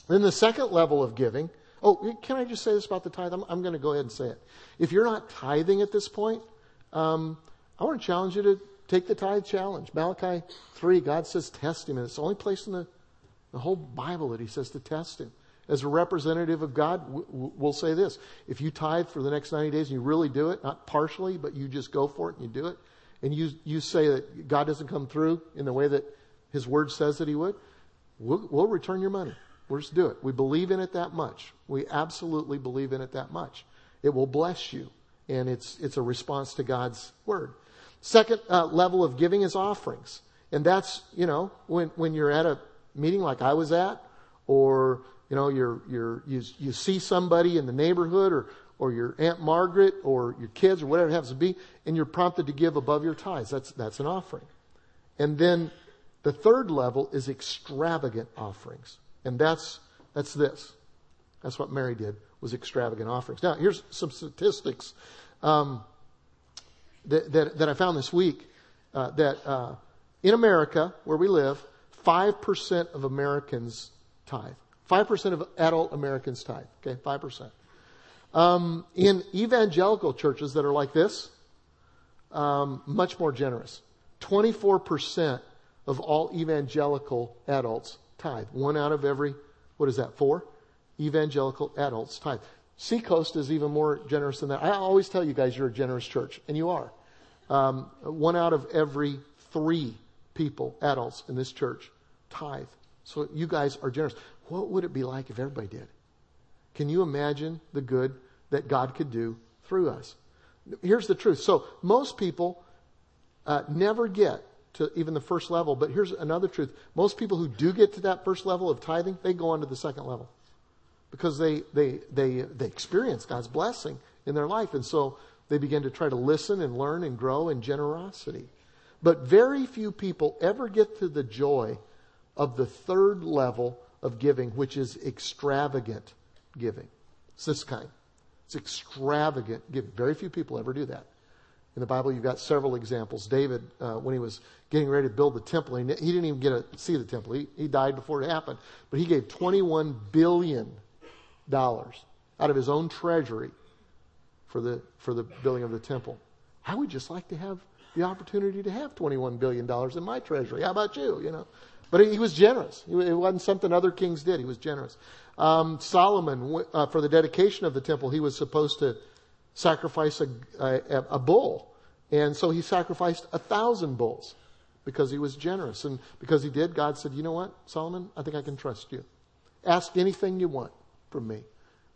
[0.07, 1.49] then the second level of giving,
[1.83, 3.33] oh, can I just say this about the tithe?
[3.33, 4.41] I'm, I'm going to go ahead and say it.
[4.77, 6.41] If you're not tithing at this point,
[6.93, 7.37] um,
[7.79, 9.89] I want to challenge you to take the tithe challenge.
[9.93, 10.43] Malachi
[10.75, 12.87] 3, God says test him, and it's the only place in the,
[13.51, 15.31] the whole Bible that he says to test him.
[15.69, 18.17] As a representative of God, we'll say this.
[18.47, 21.37] If you tithe for the next 90 days and you really do it, not partially,
[21.37, 22.77] but you just go for it and you do it,
[23.21, 26.03] and you, you say that God doesn't come through in the way that
[26.51, 27.53] His Word says that He would,
[28.17, 29.35] we'll, we'll return your money.
[29.69, 30.17] We'll just do it.
[30.23, 31.53] We believe in it that much.
[31.67, 33.65] We absolutely believe in it that much.
[34.01, 34.89] It will bless you,
[35.27, 37.53] and it's, it's a response to God's Word.
[38.01, 40.21] Second uh, level of giving is offerings.
[40.51, 42.60] And that's, you know, when, when you're at a
[42.95, 44.01] meeting like I was at,
[44.47, 48.47] or you know, you're, you're, you, you see somebody in the neighborhood or,
[48.79, 51.55] or your Aunt Margaret or your kids or whatever it happens to be,
[51.86, 53.51] and you're prompted to give above your tithes.
[53.51, 54.45] That's, that's an offering.
[55.19, 55.69] And then
[56.23, 58.97] the third level is extravagant offerings.
[59.25, 59.79] And that's,
[60.13, 60.73] that's this.
[61.41, 63.43] That's what Mary did, was extravagant offerings.
[63.43, 64.93] Now, here's some statistics
[65.41, 65.84] um,
[67.05, 68.45] that, that, that, I found this week.
[68.93, 69.75] Uh, that uh,
[70.23, 71.63] in America, where we live,
[72.05, 73.91] 5% of Americans
[74.25, 74.53] tithe.
[74.89, 76.65] 5% of adult Americans tithe.
[76.86, 77.51] Okay, 5%.
[78.34, 81.29] Um, in evangelical churches that are like this,
[82.32, 83.82] um, much more generous.
[84.21, 85.41] 24%
[85.88, 88.47] of all evangelical adults tithe.
[88.51, 89.34] One out of every,
[89.77, 90.45] what is that, four?
[90.99, 92.39] Evangelical adults tithe.
[92.77, 94.63] Seacoast is even more generous than that.
[94.63, 96.91] I always tell you guys you're a generous church, and you are.
[97.49, 99.19] Um, one out of every
[99.51, 99.95] three
[100.34, 101.91] people, adults in this church,
[102.29, 102.67] tithe.
[103.03, 104.15] So you guys are generous.
[104.47, 105.88] What would it be like if everybody did?
[106.75, 108.15] Can you imagine the good
[108.51, 110.15] that God could do through us?
[110.82, 111.39] Here's the truth.
[111.39, 112.63] So most people
[113.45, 114.41] uh, never get
[114.79, 115.75] to even the first level.
[115.75, 116.71] But here's another truth.
[116.95, 119.65] Most people who do get to that first level of tithing, they go on to
[119.65, 120.29] the second level.
[121.11, 124.73] Because they, they, they, they experience God's blessing in their life.
[124.73, 125.17] And so
[125.49, 128.45] they begin to try to listen and learn and grow in generosity.
[129.03, 131.77] But very few people ever get to the joy
[132.37, 136.13] of the third level of giving, which is extravagant
[136.57, 136.87] giving.
[137.35, 137.89] It's this kind.
[138.45, 139.91] It's extravagant giving.
[139.91, 141.05] Very few people ever do that.
[141.79, 143.25] In the Bible, you've got several examples.
[143.25, 146.41] David, uh, when he was getting ready to build the temple, he, he didn't even
[146.41, 147.31] get to see the temple.
[147.31, 148.59] He, he died before it happened.
[148.89, 150.69] But he gave $21 billion
[151.53, 151.93] out
[152.37, 153.49] of his own treasury
[154.47, 156.17] for the, for the building of the temple.
[156.67, 157.59] I would just like to have
[157.95, 160.63] the opportunity to have $21 billion in my treasury.
[160.63, 161.21] How about you?
[161.21, 161.47] You know,
[161.91, 162.83] but he was generous.
[162.89, 164.41] It wasn't something other kings did.
[164.41, 164.97] He was generous.
[165.37, 168.97] Um, Solomon, uh, for the dedication of the temple, he was supposed to
[169.53, 170.27] sacrifice a,
[170.59, 171.68] a, a bull.
[172.11, 174.35] And so he sacrificed a thousand bulls
[174.85, 175.85] because he was generous.
[175.85, 178.09] And because he did, God said, You know what, Solomon?
[178.17, 179.03] I think I can trust you.
[179.65, 180.71] Ask anything you want
[181.11, 181.41] from me.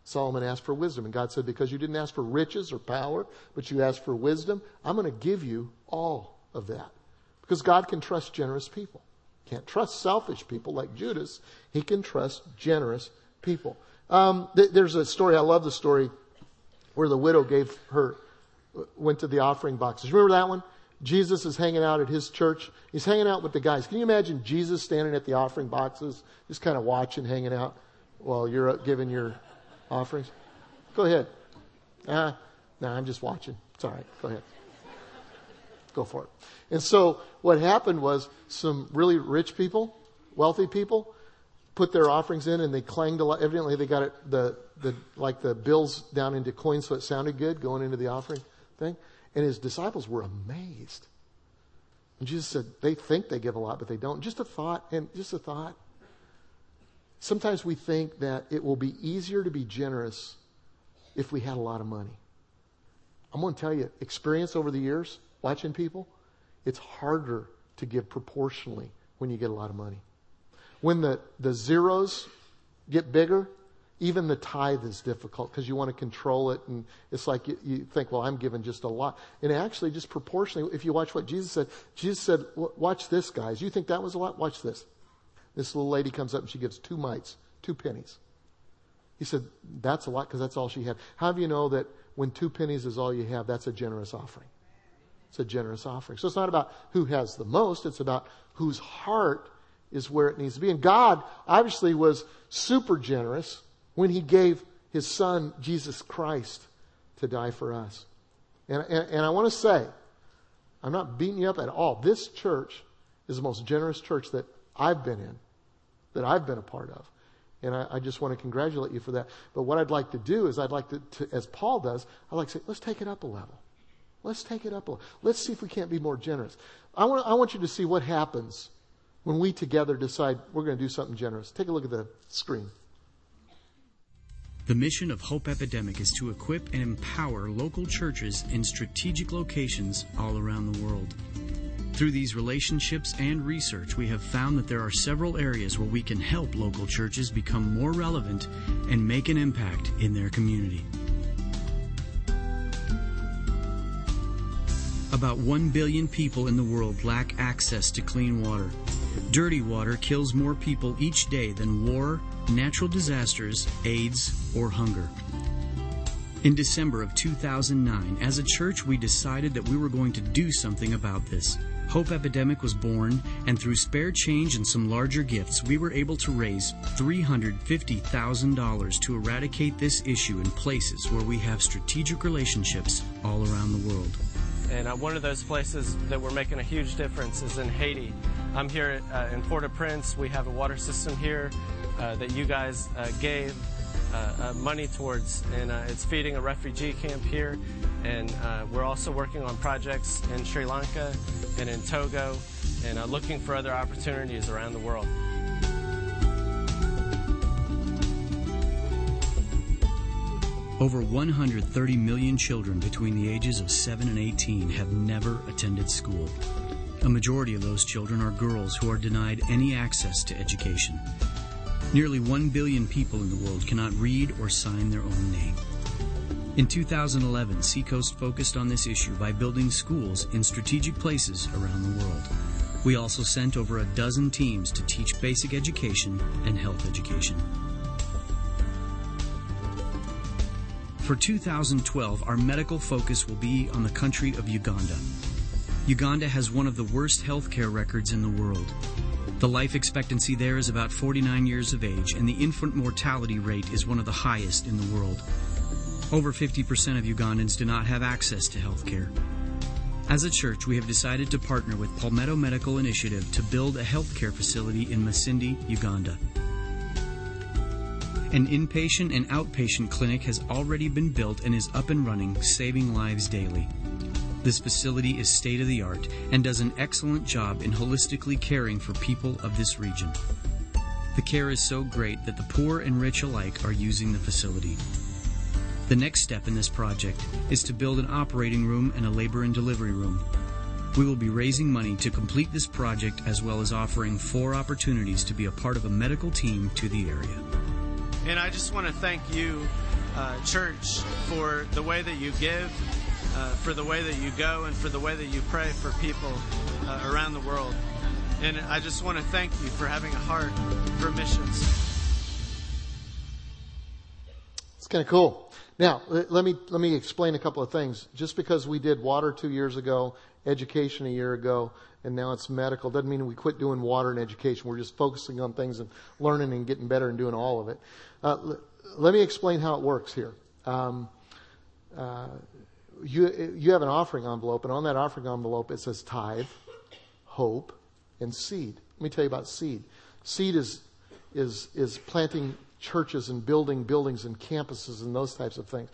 [0.04, 1.04] Solomon asked for wisdom.
[1.04, 4.14] And God said, Because you didn't ask for riches or power, but you asked for
[4.14, 6.90] wisdom, I'm going to give you all of that.
[7.40, 9.02] Because God can trust generous people.
[9.46, 11.40] Can't trust selfish people like Judas.
[11.72, 13.10] He can trust generous
[13.42, 13.76] people.
[14.08, 16.10] Um, th- there's a story, I love the story
[16.94, 18.16] where the widow gave her,
[18.96, 20.12] went to the offering boxes.
[20.12, 20.62] Remember that one?
[21.02, 22.70] Jesus is hanging out at his church.
[22.90, 23.86] He's hanging out with the guys.
[23.86, 27.76] Can you imagine Jesus standing at the offering boxes, just kind of watching, hanging out
[28.18, 29.34] while you're giving your
[29.90, 30.30] offerings?
[30.96, 31.26] Go ahead.
[32.08, 32.34] Ah, uh,
[32.80, 33.56] no, I'm just watching.
[33.74, 34.06] It's all right.
[34.22, 34.42] Go ahead.
[35.94, 36.28] Go for it.
[36.70, 39.96] And so what happened was some really rich people,
[40.34, 41.14] wealthy people,
[41.74, 43.42] put their offerings in and they clanged a lot.
[43.42, 47.36] Evidently they got it, the, the, like the bills down into coins so it sounded
[47.36, 48.40] good going into the offering
[48.78, 48.96] thing.
[49.34, 51.06] And his disciples were amazed.
[52.18, 54.20] And Jesus said, they think they give a lot, but they don't.
[54.20, 55.74] Just a thought, and just a thought.
[57.20, 60.36] Sometimes we think that it will be easier to be generous
[61.16, 62.18] if we had a lot of money.
[63.32, 66.06] I'm going to tell you, experience over the years, watching people,
[66.64, 69.98] it's harder to give proportionally when you get a lot of money.
[70.80, 72.28] When the, the zeros
[72.90, 73.48] get bigger,
[74.00, 76.60] even the tithe is difficult because you want to control it.
[76.66, 79.18] And it's like you, you, think, well, I'm giving just a lot.
[79.40, 83.62] And actually, just proportionally, if you watch what Jesus said, Jesus said, watch this, guys.
[83.62, 84.38] You think that was a lot?
[84.38, 84.84] Watch this.
[85.54, 88.18] This little lady comes up and she gives two mites, two pennies.
[89.18, 89.44] He said,
[89.80, 90.96] that's a lot because that's all she had.
[91.16, 94.12] How do you know that when two pennies is all you have, that's a generous
[94.12, 94.48] offering?
[95.28, 96.18] It's a generous offering.
[96.18, 99.50] So it's not about who has the most, it's about whose heart
[99.92, 100.70] is where it needs to be.
[100.70, 103.62] And God obviously was super generous
[103.94, 106.62] when He gave His Son, Jesus Christ,
[107.16, 108.06] to die for us.
[108.68, 109.86] And, and, and I want to say,
[110.82, 111.96] I'm not beating you up at all.
[111.96, 112.82] This church
[113.28, 114.44] is the most generous church that
[114.76, 115.38] I've been in,
[116.12, 117.10] that I've been a part of.
[117.62, 119.28] And I, I, just want to congratulate you for that.
[119.54, 122.36] But what I'd like to do is I'd like to, to, as Paul does, I'd
[122.36, 123.58] like to say, let's take it up a level.
[124.22, 125.06] Let's take it up a level.
[125.22, 126.58] Let's see if we can't be more generous.
[126.94, 128.68] I want, I want you to see what happens
[129.22, 131.50] when we together decide we're going to do something generous.
[131.50, 132.68] Take a look at the screen.
[134.66, 140.06] The mission of Hope Epidemic is to equip and empower local churches in strategic locations
[140.18, 141.14] all around the world.
[141.92, 146.02] Through these relationships and research, we have found that there are several areas where we
[146.02, 148.48] can help local churches become more relevant
[148.88, 150.82] and make an impact in their community.
[155.12, 158.70] About 1 billion people in the world lack access to clean water.
[159.30, 162.18] Dirty water kills more people each day than war,
[162.50, 165.08] natural disasters, AIDS, or hunger.
[166.44, 170.52] In December of 2009, as a church, we decided that we were going to do
[170.52, 171.56] something about this.
[171.88, 176.18] Hope Epidemic was born, and through spare change and some larger gifts, we were able
[176.18, 183.48] to raise $350,000 to eradicate this issue in places where we have strategic relationships all
[183.48, 184.14] around the world.
[184.70, 188.12] And uh, one of those places that we're making a huge difference is in Haiti.
[188.54, 190.18] I'm here uh, in Port-au-Prince.
[190.18, 191.50] We have a water system here
[191.98, 193.54] that you guys uh, gave
[194.12, 197.58] uh, uh, money towards, and it's feeding a refugee camp here.
[198.04, 198.32] And
[198.70, 201.12] we're also working on projects in Sri Lanka
[201.58, 202.36] and in Togo,
[202.84, 205.06] and looking for other opportunities around the world.
[210.80, 216.28] Over 130 million children between the ages of 7 and 18 have never attended school.
[217.02, 220.98] A majority of those children are girls who are denied any access to education.
[221.94, 225.54] Nearly 1 billion people in the world cannot read or sign their own name.
[226.56, 232.04] In 2011, Seacoast focused on this issue by building schools in strategic places around the
[232.04, 232.22] world.
[232.84, 237.36] We also sent over a dozen teams to teach basic education and health education.
[240.98, 244.96] For 2012, our medical focus will be on the country of Uganda.
[245.86, 248.66] Uganda has one of the worst healthcare records in the world.
[249.44, 253.70] The life expectancy there is about 49 years of age, and the infant mortality rate
[253.74, 255.20] is one of the highest in the world.
[256.10, 259.10] Over 50% of Ugandans do not have access to health care.
[260.08, 263.84] As a church, we have decided to partner with Palmetto Medical Initiative to build a
[263.84, 266.16] healthcare facility in Masindi, Uganda.
[268.32, 272.94] An inpatient and outpatient clinic has already been built and is up and running, saving
[272.94, 273.68] lives daily.
[274.44, 278.78] This facility is state of the art and does an excellent job in holistically caring
[278.78, 280.12] for people of this region.
[281.16, 284.76] The care is so great that the poor and rich alike are using the facility.
[285.88, 289.44] The next step in this project is to build an operating room and a labor
[289.44, 290.22] and delivery room.
[290.98, 295.24] We will be raising money to complete this project as well as offering four opportunities
[295.24, 297.42] to be a part of a medical team to the area.
[298.26, 299.66] And I just want to thank you,
[300.16, 302.70] uh, church, for the way that you give
[303.36, 305.90] uh, for the way that you go and for the way that you pray for
[306.00, 306.32] people
[306.86, 307.74] uh, around the world.
[308.42, 310.52] And I just want to thank you for having a heart
[310.98, 311.62] for missions.
[314.76, 315.52] It's kind of cool.
[315.78, 318.08] Now, let me let me explain a couple of things.
[318.14, 320.14] Just because we did water two years ago,
[320.46, 321.72] education a year ago,
[322.04, 324.68] and now it's medical, doesn't mean we quit doing water and education.
[324.68, 325.88] We're just focusing on things and
[326.20, 327.80] learning and getting better and doing all of it.
[328.22, 328.54] Uh,
[328.96, 330.34] let me explain how it works here.
[330.66, 331.08] Um,
[331.96, 332.28] uh,
[333.02, 336.46] you, you have an offering envelope, and on that offering envelope it says tithe,
[337.24, 337.72] hope,
[338.20, 338.80] and seed.
[338.98, 339.82] Let me tell you about seed.
[340.22, 340.82] Seed is,
[341.34, 345.90] is, is planting churches and building buildings and campuses and those types of things.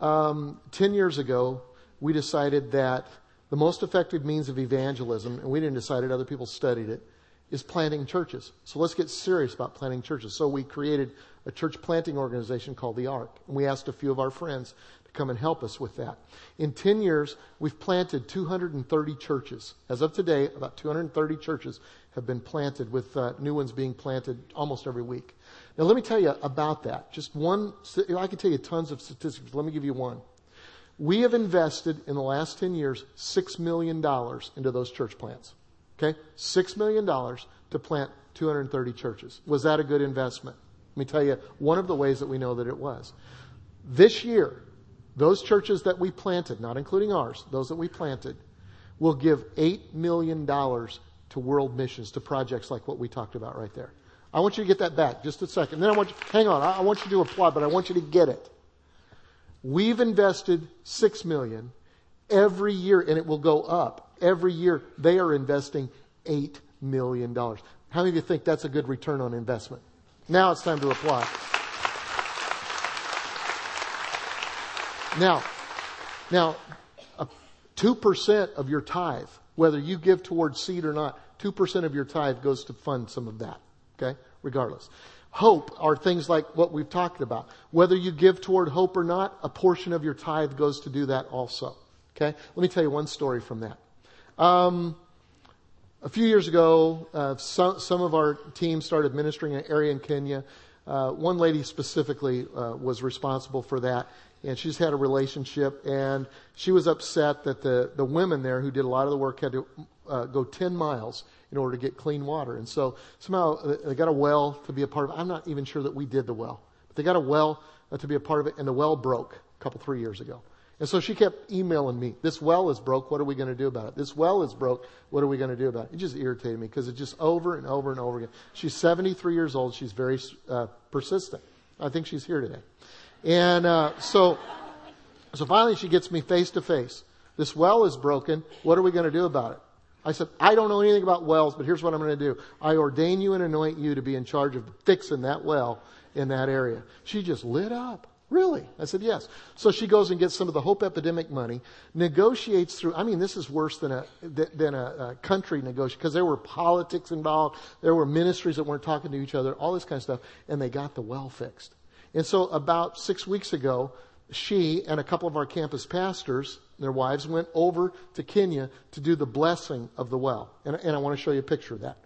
[0.00, 1.62] Um, Ten years ago,
[2.00, 3.06] we decided that
[3.50, 7.02] the most effective means of evangelism, and we didn't decide it, other people studied it,
[7.50, 8.52] is planting churches.
[8.64, 10.34] So let's get serious about planting churches.
[10.34, 11.12] So we created
[11.46, 13.38] a church planting organization called the ARC.
[13.46, 14.74] And we asked a few of our friends
[15.16, 16.18] come and help us with that.
[16.58, 19.74] In 10 years, we've planted 230 churches.
[19.88, 21.80] As of today, about 230 churches
[22.14, 25.34] have been planted, with uh, new ones being planted almost every week.
[25.76, 27.12] Now, let me tell you about that.
[27.12, 27.72] Just one,
[28.16, 29.54] I could tell you tons of statistics.
[29.54, 30.20] Let me give you one.
[30.98, 33.98] We have invested in the last 10 years $6 million
[34.56, 35.54] into those church plants.
[35.98, 36.18] Okay?
[36.36, 39.40] $6 million to plant 230 churches.
[39.46, 40.56] Was that a good investment?
[40.94, 43.12] Let me tell you one of the ways that we know that it was.
[43.84, 44.62] This year,
[45.16, 48.36] those churches that we planted, not including ours, those that we planted,
[48.98, 53.72] will give $8 million to world missions, to projects like what we talked about right
[53.74, 53.92] there.
[54.32, 55.80] I want you to get that back just a second.
[55.80, 57.94] Then I want you, hang on, I want you to applaud, but I want you
[57.94, 58.50] to get it.
[59.62, 61.72] We've invested 6 million
[62.28, 64.16] every year, and it will go up.
[64.20, 65.88] Every year, they are investing
[66.26, 67.34] $8 million.
[67.34, 67.56] How
[67.94, 69.82] many of you think that's a good return on investment?
[70.28, 71.26] Now it's time to applaud.
[75.18, 75.42] Now,
[76.30, 76.56] now,
[77.74, 81.94] two percent of your tithe, whether you give towards seed or not, two percent of
[81.94, 83.58] your tithe goes to fund some of that.
[83.98, 84.90] Okay, regardless.
[85.30, 87.48] Hope are things like what we've talked about.
[87.70, 91.06] Whether you give toward hope or not, a portion of your tithe goes to do
[91.06, 91.76] that also.
[92.14, 93.78] Okay, let me tell you one story from that.
[94.42, 94.96] Um,
[96.02, 99.92] a few years ago, uh, some, some, of our team started ministering in an area
[99.92, 100.44] in Kenya
[100.86, 104.06] uh, one lady specifically uh, was responsible for that,
[104.46, 108.70] and she's had a relationship, and she was upset that the the women there who
[108.70, 109.66] did a lot of the work had to
[110.08, 113.94] uh, go 10 miles in order to get clean water, and so somehow uh, they
[113.94, 115.16] got a well to be a part of.
[115.16, 115.20] it.
[115.20, 117.98] I'm not even sure that we did the well, but they got a well uh,
[117.98, 120.40] to be a part of it, and the well broke a couple three years ago.
[120.78, 123.54] And so she kept emailing me, this well is broke, what are we going to
[123.54, 123.94] do about it?
[123.94, 125.94] This well is broke, what are we going to do about it?
[125.94, 128.28] It just irritated me because it's just over and over and over again.
[128.52, 130.18] She's 73 years old, she's very
[130.50, 131.42] uh, persistent.
[131.80, 132.60] I think she's here today.
[133.26, 134.38] And uh, so,
[135.34, 137.02] so finally she gets me face to face.
[137.36, 139.58] This well is broken, what are we going to do about it?
[140.04, 142.38] I said, I don't know anything about wells, but here's what I'm going to do.
[142.62, 145.82] I ordain you and anoint you to be in charge of fixing that well
[146.14, 146.84] in that area.
[147.02, 148.06] She just lit up.
[148.30, 148.64] Really?
[148.78, 149.28] I said, yes.
[149.54, 151.60] So she goes and gets some of the Hope Epidemic money,
[151.94, 156.14] negotiates through, I mean, this is worse than a, than a, a country negotiation, because
[156.14, 159.84] there were politics involved, there were ministries that weren't talking to each other, all this
[159.84, 161.75] kind of stuff, and they got the well fixed.
[162.16, 163.92] And so about six weeks ago,
[164.32, 169.00] she and a couple of our campus pastors, their wives, went over to Kenya to
[169.00, 170.50] do the blessing of the well.
[170.64, 171.98] And, and I want to show you a picture of that.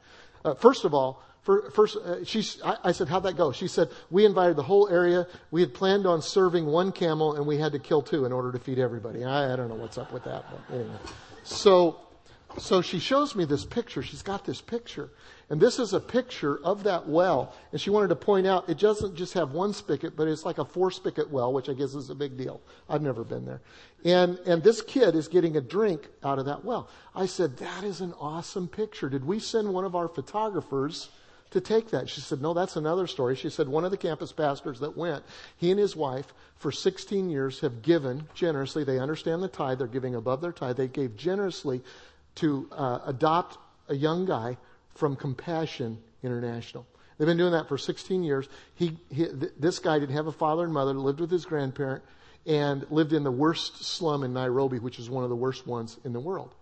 [0.45, 2.17] Uh, first of all, First, uh,
[2.65, 3.51] I, I, said, how'd that go?
[3.51, 5.27] She said, we invited the whole area.
[5.51, 8.53] We had planned on serving one camel and we had to kill two in order
[8.53, 9.25] to feed everybody.
[9.25, 10.97] I, I don't know what's up with that, but anyway.
[11.43, 11.99] So,
[12.59, 14.03] so she shows me this picture.
[14.03, 15.11] She's got this picture.
[15.49, 17.55] And this is a picture of that well.
[17.73, 20.59] And she wanted to point out it doesn't just have one spigot, but it's like
[20.59, 22.61] a four spigot well, which I guess is a big deal.
[22.89, 23.61] I've never been there.
[24.05, 26.89] And, and this kid is getting a drink out of that well.
[27.15, 29.09] I said, that is an awesome picture.
[29.09, 31.09] Did we send one of our photographers
[31.51, 32.09] to take that.
[32.09, 33.35] She said, no, that's another story.
[33.35, 35.25] She said, one of the campus pastors that went,
[35.57, 38.85] he and his wife for 16 years have given generously.
[38.85, 39.79] They understand the tithe.
[39.79, 40.77] They're giving above their tithe.
[40.77, 41.83] They gave generously
[42.37, 43.59] to uh, adopt
[43.89, 44.57] a young guy
[44.95, 46.87] from Compassion International.
[47.19, 48.49] They've been doing that for 16 years.
[48.75, 52.03] He, he th- this guy didn't have a father and mother, lived with his grandparent,
[52.47, 55.99] and lived in the worst slum in Nairobi, which is one of the worst ones
[56.05, 56.55] in the world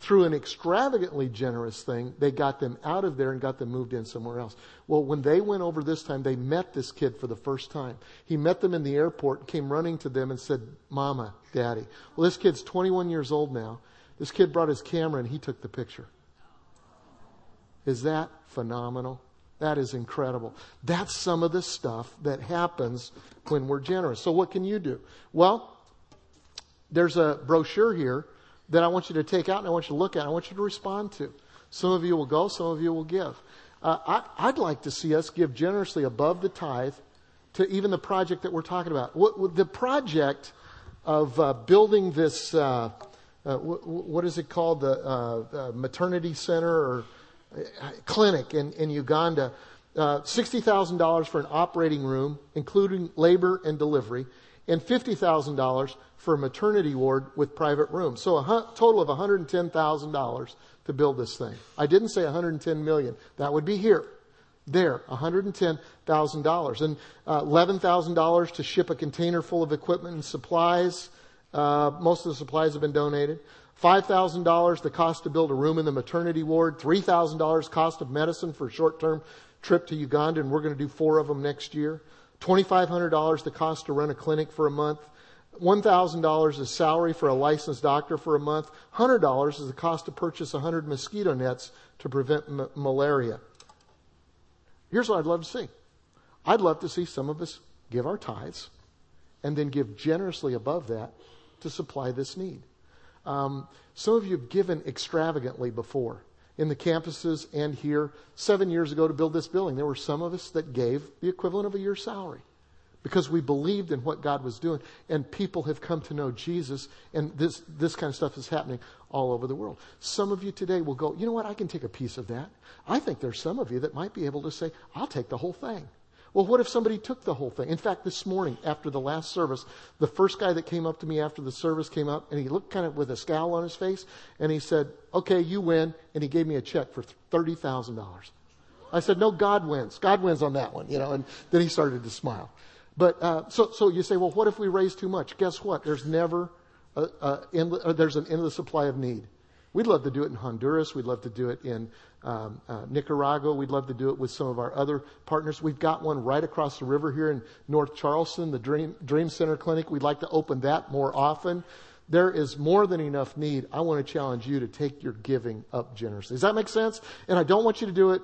[0.00, 3.92] through an extravagantly generous thing, they got them out of there and got them moved
[3.92, 4.56] in somewhere else.
[4.88, 7.98] Well, when they went over this time, they met this kid for the first time.
[8.24, 11.86] He met them in the airport, came running to them and said, Mama, Daddy.
[12.16, 13.80] Well, this kid's 21 years old now.
[14.20, 16.06] This kid brought his camera and he took the picture.
[17.86, 19.20] Is that phenomenal?
[19.58, 20.54] That is incredible.
[20.84, 23.12] That's some of the stuff that happens
[23.48, 24.20] when we're generous.
[24.20, 25.00] So what can you do?
[25.32, 25.76] Well,
[26.90, 28.26] there's a brochure here
[28.68, 30.26] that I want you to take out and I want you to look at.
[30.26, 31.32] I want you to respond to.
[31.70, 33.40] Some of you will go, some of you will give.
[33.82, 36.94] Uh, I, would like to see us give generously above the tithe
[37.54, 39.16] to even the project that we're talking about.
[39.16, 40.52] What, the project
[41.06, 42.90] of uh, building this, uh,
[43.44, 47.04] uh what, is it called, the uh, maternity center or
[47.56, 49.52] uh, clinic in, in Uganda,
[49.96, 54.26] $60,000 for an operating room, including labor and delivery,
[54.68, 58.20] and $50,000 for a maternity ward with private rooms.
[58.20, 61.54] So a total of $110,000 to build this thing.
[61.78, 63.16] I didn't say 110 million.
[63.38, 64.04] That would be here.
[64.66, 66.80] There, $110,000.
[66.82, 71.08] And uh, $11,000 to ship a container full of equipment and supplies.
[71.52, 73.40] Uh, most of the supplies have been donated.
[73.82, 76.78] $5,000 the cost to build a room in the maternity ward.
[76.78, 79.22] $3,000 cost of medicine for a short-term
[79.62, 82.02] trip to Uganda, and we're going to do four of them next year.
[82.40, 85.00] $2,500 the cost to run a clinic for a month.
[85.60, 88.70] $1,000 is salary for a licensed doctor for a month.
[88.94, 93.40] $100 is the cost to purchase 100 mosquito nets to prevent m- malaria.
[94.90, 95.68] Here's what I'd love to see.
[96.46, 98.70] I'd love to see some of us give our tithes
[99.42, 101.12] and then give generously above that
[101.60, 102.62] to supply this need.
[103.26, 106.22] Um, some of you have given extravagantly before
[106.58, 108.12] in the campuses and here.
[108.34, 111.28] Seven years ago to build this building, there were some of us that gave the
[111.28, 112.40] equivalent of a year's salary
[113.02, 114.80] because we believed in what God was doing.
[115.08, 118.78] And people have come to know Jesus, and this, this kind of stuff is happening
[119.10, 119.78] all over the world.
[120.00, 122.26] Some of you today will go, you know what, I can take a piece of
[122.28, 122.50] that.
[122.86, 125.38] I think there's some of you that might be able to say, I'll take the
[125.38, 125.88] whole thing.
[126.32, 127.68] Well, what if somebody took the whole thing?
[127.68, 129.64] In fact, this morning after the last service,
[129.98, 132.48] the first guy that came up to me after the service came up and he
[132.48, 134.06] looked kind of with a scowl on his face
[134.38, 135.92] and he said, okay, you win.
[136.14, 137.02] And he gave me a check for
[137.32, 138.30] $30,000.
[138.92, 139.98] I said, no, God wins.
[139.98, 142.50] God wins on that one, you know, and then he started to smile.
[142.96, 145.36] But uh, so, so you say, well, what if we raise too much?
[145.36, 145.84] Guess what?
[145.84, 146.50] There's never
[146.96, 149.26] a, a end, uh, there's an endless supply of need.
[149.72, 150.94] We'd love to do it in Honduras.
[150.94, 151.90] We'd love to do it in
[152.24, 153.54] um, uh, Nicaragua.
[153.54, 155.62] We'd love to do it with some of our other partners.
[155.62, 159.56] We've got one right across the river here in North Charleston, the Dream, Dream Center
[159.56, 159.90] Clinic.
[159.90, 161.62] We'd like to open that more often.
[162.08, 163.66] There is more than enough need.
[163.72, 166.34] I want to challenge you to take your giving up generously.
[166.34, 167.00] Does that make sense?
[167.28, 168.22] And I don't want you to do it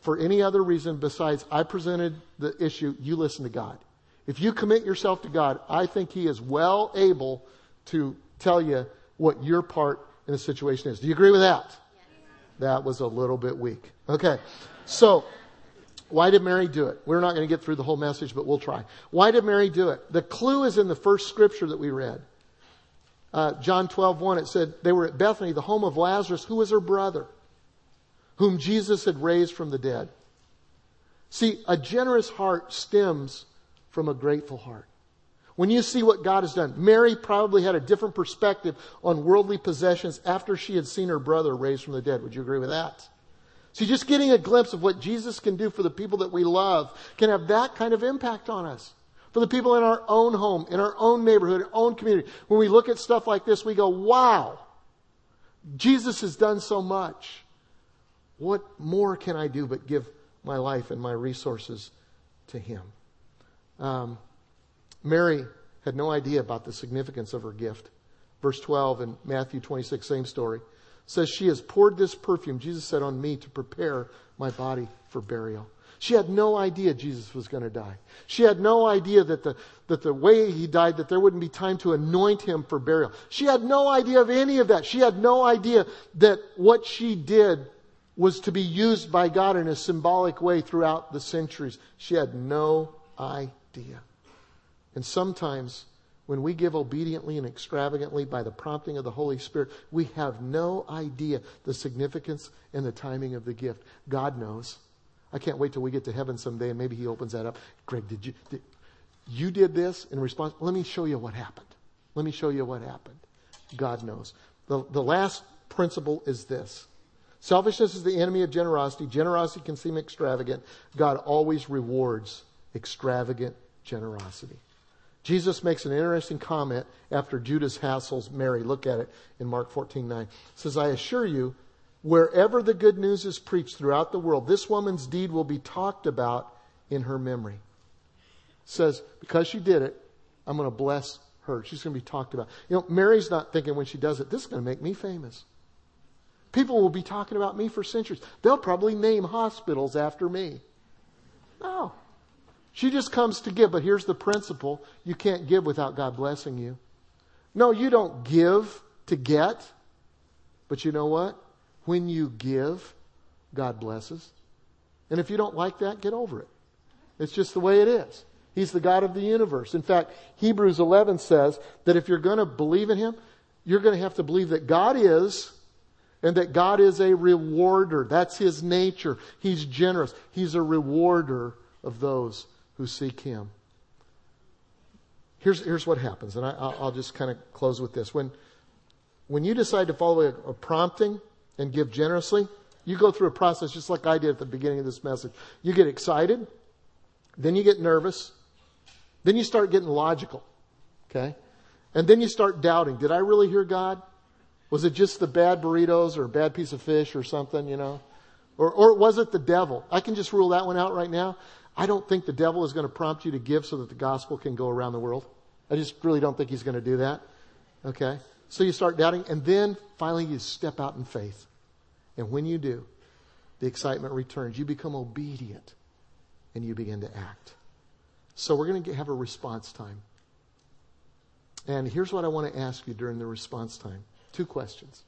[0.00, 3.78] for any other reason besides I presented the issue, you listen to God.
[4.26, 7.46] If you commit yourself to God, I think He is well able
[7.86, 11.00] to tell you what your part in the situation is.
[11.00, 11.74] Do you agree with that?
[12.60, 13.90] That was a little bit weak.
[14.08, 14.38] Okay.
[14.84, 15.24] So,
[16.10, 17.00] why did Mary do it?
[17.06, 18.84] We're not going to get through the whole message, but we'll try.
[19.10, 20.12] Why did Mary do it?
[20.12, 22.20] The clue is in the first scripture that we read.
[23.32, 26.56] Uh, John 12, 1, it said they were at Bethany, the home of Lazarus, who
[26.56, 27.26] was her brother,
[28.36, 30.08] whom Jesus had raised from the dead.
[31.30, 33.44] See, a generous heart stems
[33.90, 34.86] from a grateful heart.
[35.58, 39.58] When you see what God has done, Mary probably had a different perspective on worldly
[39.58, 42.22] possessions after she had seen her brother raised from the dead.
[42.22, 43.08] Would you agree with that?
[43.72, 46.44] See, just getting a glimpse of what Jesus can do for the people that we
[46.44, 48.92] love can have that kind of impact on us.
[49.32, 52.30] For the people in our own home, in our own neighborhood, our own community.
[52.46, 54.60] When we look at stuff like this, we go, wow,
[55.74, 57.42] Jesus has done so much.
[58.36, 60.06] What more can I do but give
[60.44, 61.90] my life and my resources
[62.46, 62.82] to Him?
[63.80, 64.18] Um,
[65.08, 65.44] Mary
[65.84, 67.90] had no idea about the significance of her gift.
[68.42, 70.60] Verse 12 in Matthew 26, same story,
[71.06, 75.20] says, She has poured this perfume, Jesus said, on me to prepare my body for
[75.20, 75.66] burial.
[75.98, 77.96] She had no idea Jesus was going to die.
[78.28, 79.56] She had no idea that the,
[79.88, 83.12] that the way he died, that there wouldn't be time to anoint him for burial.
[83.30, 84.84] She had no idea of any of that.
[84.84, 85.86] She had no idea
[86.16, 87.68] that what she did
[88.16, 91.78] was to be used by God in a symbolic way throughout the centuries.
[91.96, 94.00] She had no idea.
[94.98, 95.84] And sometimes
[96.26, 100.42] when we give obediently and extravagantly by the prompting of the Holy Spirit, we have
[100.42, 103.84] no idea the significance and the timing of the gift.
[104.08, 104.78] God knows.
[105.32, 107.58] I can't wait till we get to heaven someday and maybe he opens that up.
[107.86, 108.60] Greg, did you, did,
[109.28, 110.52] you did this in response?
[110.58, 111.68] Let me show you what happened.
[112.16, 113.20] Let me show you what happened.
[113.76, 114.34] God knows.
[114.66, 116.88] The, the last principle is this.
[117.38, 119.06] Selfishness is the enemy of generosity.
[119.06, 120.64] Generosity can seem extravagant.
[120.96, 122.42] God always rewards
[122.74, 124.56] extravagant generosity.
[125.22, 128.62] Jesus makes an interesting comment after Judas hassles Mary.
[128.62, 130.22] Look at it in Mark 14 9.
[130.22, 131.54] It says, I assure you,
[132.02, 136.06] wherever the good news is preached throughout the world, this woman's deed will be talked
[136.06, 136.54] about
[136.90, 137.54] in her memory.
[137.54, 137.60] It
[138.64, 139.96] says, because she did it,
[140.46, 141.64] I'm going to bless her.
[141.64, 142.48] She's going to be talked about.
[142.68, 144.94] You know, Mary's not thinking when she does it, this is going to make me
[144.94, 145.44] famous.
[146.52, 148.20] People will be talking about me for centuries.
[148.42, 150.60] They'll probably name hospitals after me.
[151.60, 151.92] No.
[152.78, 156.58] She just comes to give, but here's the principle you can't give without God blessing
[156.58, 156.78] you.
[157.52, 159.66] No, you don't give to get,
[160.68, 161.36] but you know what?
[161.86, 162.94] When you give,
[163.52, 164.30] God blesses.
[165.10, 166.46] And if you don't like that, get over it.
[167.18, 168.24] It's just the way it is.
[168.54, 169.74] He's the God of the universe.
[169.74, 173.16] In fact, Hebrews 11 says that if you're going to believe in Him,
[173.64, 175.50] you're going to have to believe that God is
[176.22, 178.06] and that God is a rewarder.
[178.08, 179.18] That's His nature.
[179.40, 180.14] He's generous.
[180.30, 182.46] He's a rewarder of those
[182.78, 183.50] who seek Him.
[185.38, 188.14] Here's, here's what happens, and I, will just kind of close with this.
[188.14, 188.32] When,
[189.26, 191.20] when you decide to follow a, a prompting,
[191.58, 192.48] and give generously,
[192.84, 195.32] you go through a process just like I did at the beginning of this message.
[195.62, 196.46] You get excited,
[197.36, 198.32] then you get nervous,
[199.24, 200.42] then you start getting logical,
[201.10, 201.34] okay?
[201.94, 204.00] And then you start doubting, did I really hear God?
[204.70, 207.76] Was it just the bad burritos or a bad piece of fish or something, you
[207.76, 208.00] know?
[208.56, 209.84] Or, or was it the devil?
[209.90, 211.36] I can just rule that one out right now.
[211.78, 213.94] I don't think the devil is going to prompt you to give so that the
[213.94, 215.24] gospel can go around the world.
[215.70, 217.20] I just really don't think he's going to do that.
[217.84, 218.18] Okay?
[218.48, 221.46] So you start doubting, and then finally you step out in faith.
[222.16, 222.84] And when you do,
[223.60, 224.58] the excitement returns.
[224.58, 225.74] You become obedient
[226.54, 227.54] and you begin to act.
[228.34, 230.00] So we're going to have a response time.
[231.66, 235.02] And here's what I want to ask you during the response time two questions.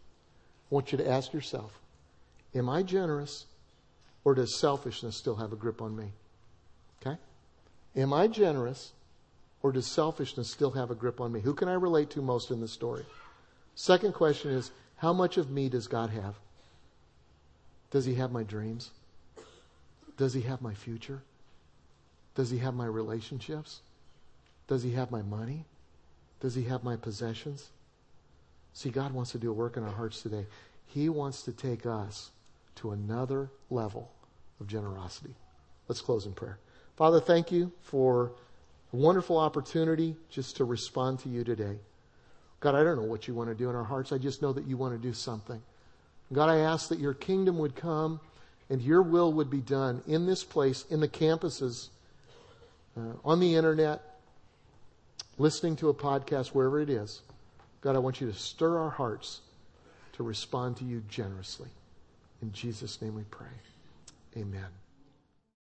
[0.70, 1.78] I want you to ask yourself
[2.54, 3.46] Am I generous
[4.24, 6.12] or does selfishness still have a grip on me?
[7.00, 7.18] Okay?
[7.96, 8.92] Am I generous
[9.62, 11.40] or does selfishness still have a grip on me?
[11.40, 13.04] Who can I relate to most in the story?
[13.74, 16.36] Second question is How much of me does God have?
[17.90, 18.90] Does he have my dreams?
[20.16, 21.22] Does he have my future?
[22.34, 23.80] Does he have my relationships?
[24.68, 25.64] Does he have my money?
[26.40, 27.70] Does he have my possessions?
[28.72, 30.46] See, God wants to do a work in our hearts today.
[30.86, 32.30] He wants to take us
[32.76, 34.12] to another level
[34.60, 35.34] of generosity.
[35.88, 36.58] Let's close in prayer.
[37.00, 38.30] Father, thank you for
[38.92, 41.78] a wonderful opportunity just to respond to you today.
[42.60, 44.12] God, I don't know what you want to do in our hearts.
[44.12, 45.62] I just know that you want to do something.
[46.30, 48.20] God, I ask that your kingdom would come
[48.68, 51.88] and your will would be done in this place, in the campuses,
[52.98, 54.02] uh, on the internet,
[55.38, 57.22] listening to a podcast, wherever it is.
[57.80, 59.40] God, I want you to stir our hearts
[60.12, 61.70] to respond to you generously.
[62.42, 63.46] In Jesus' name we pray.
[64.36, 64.66] Amen.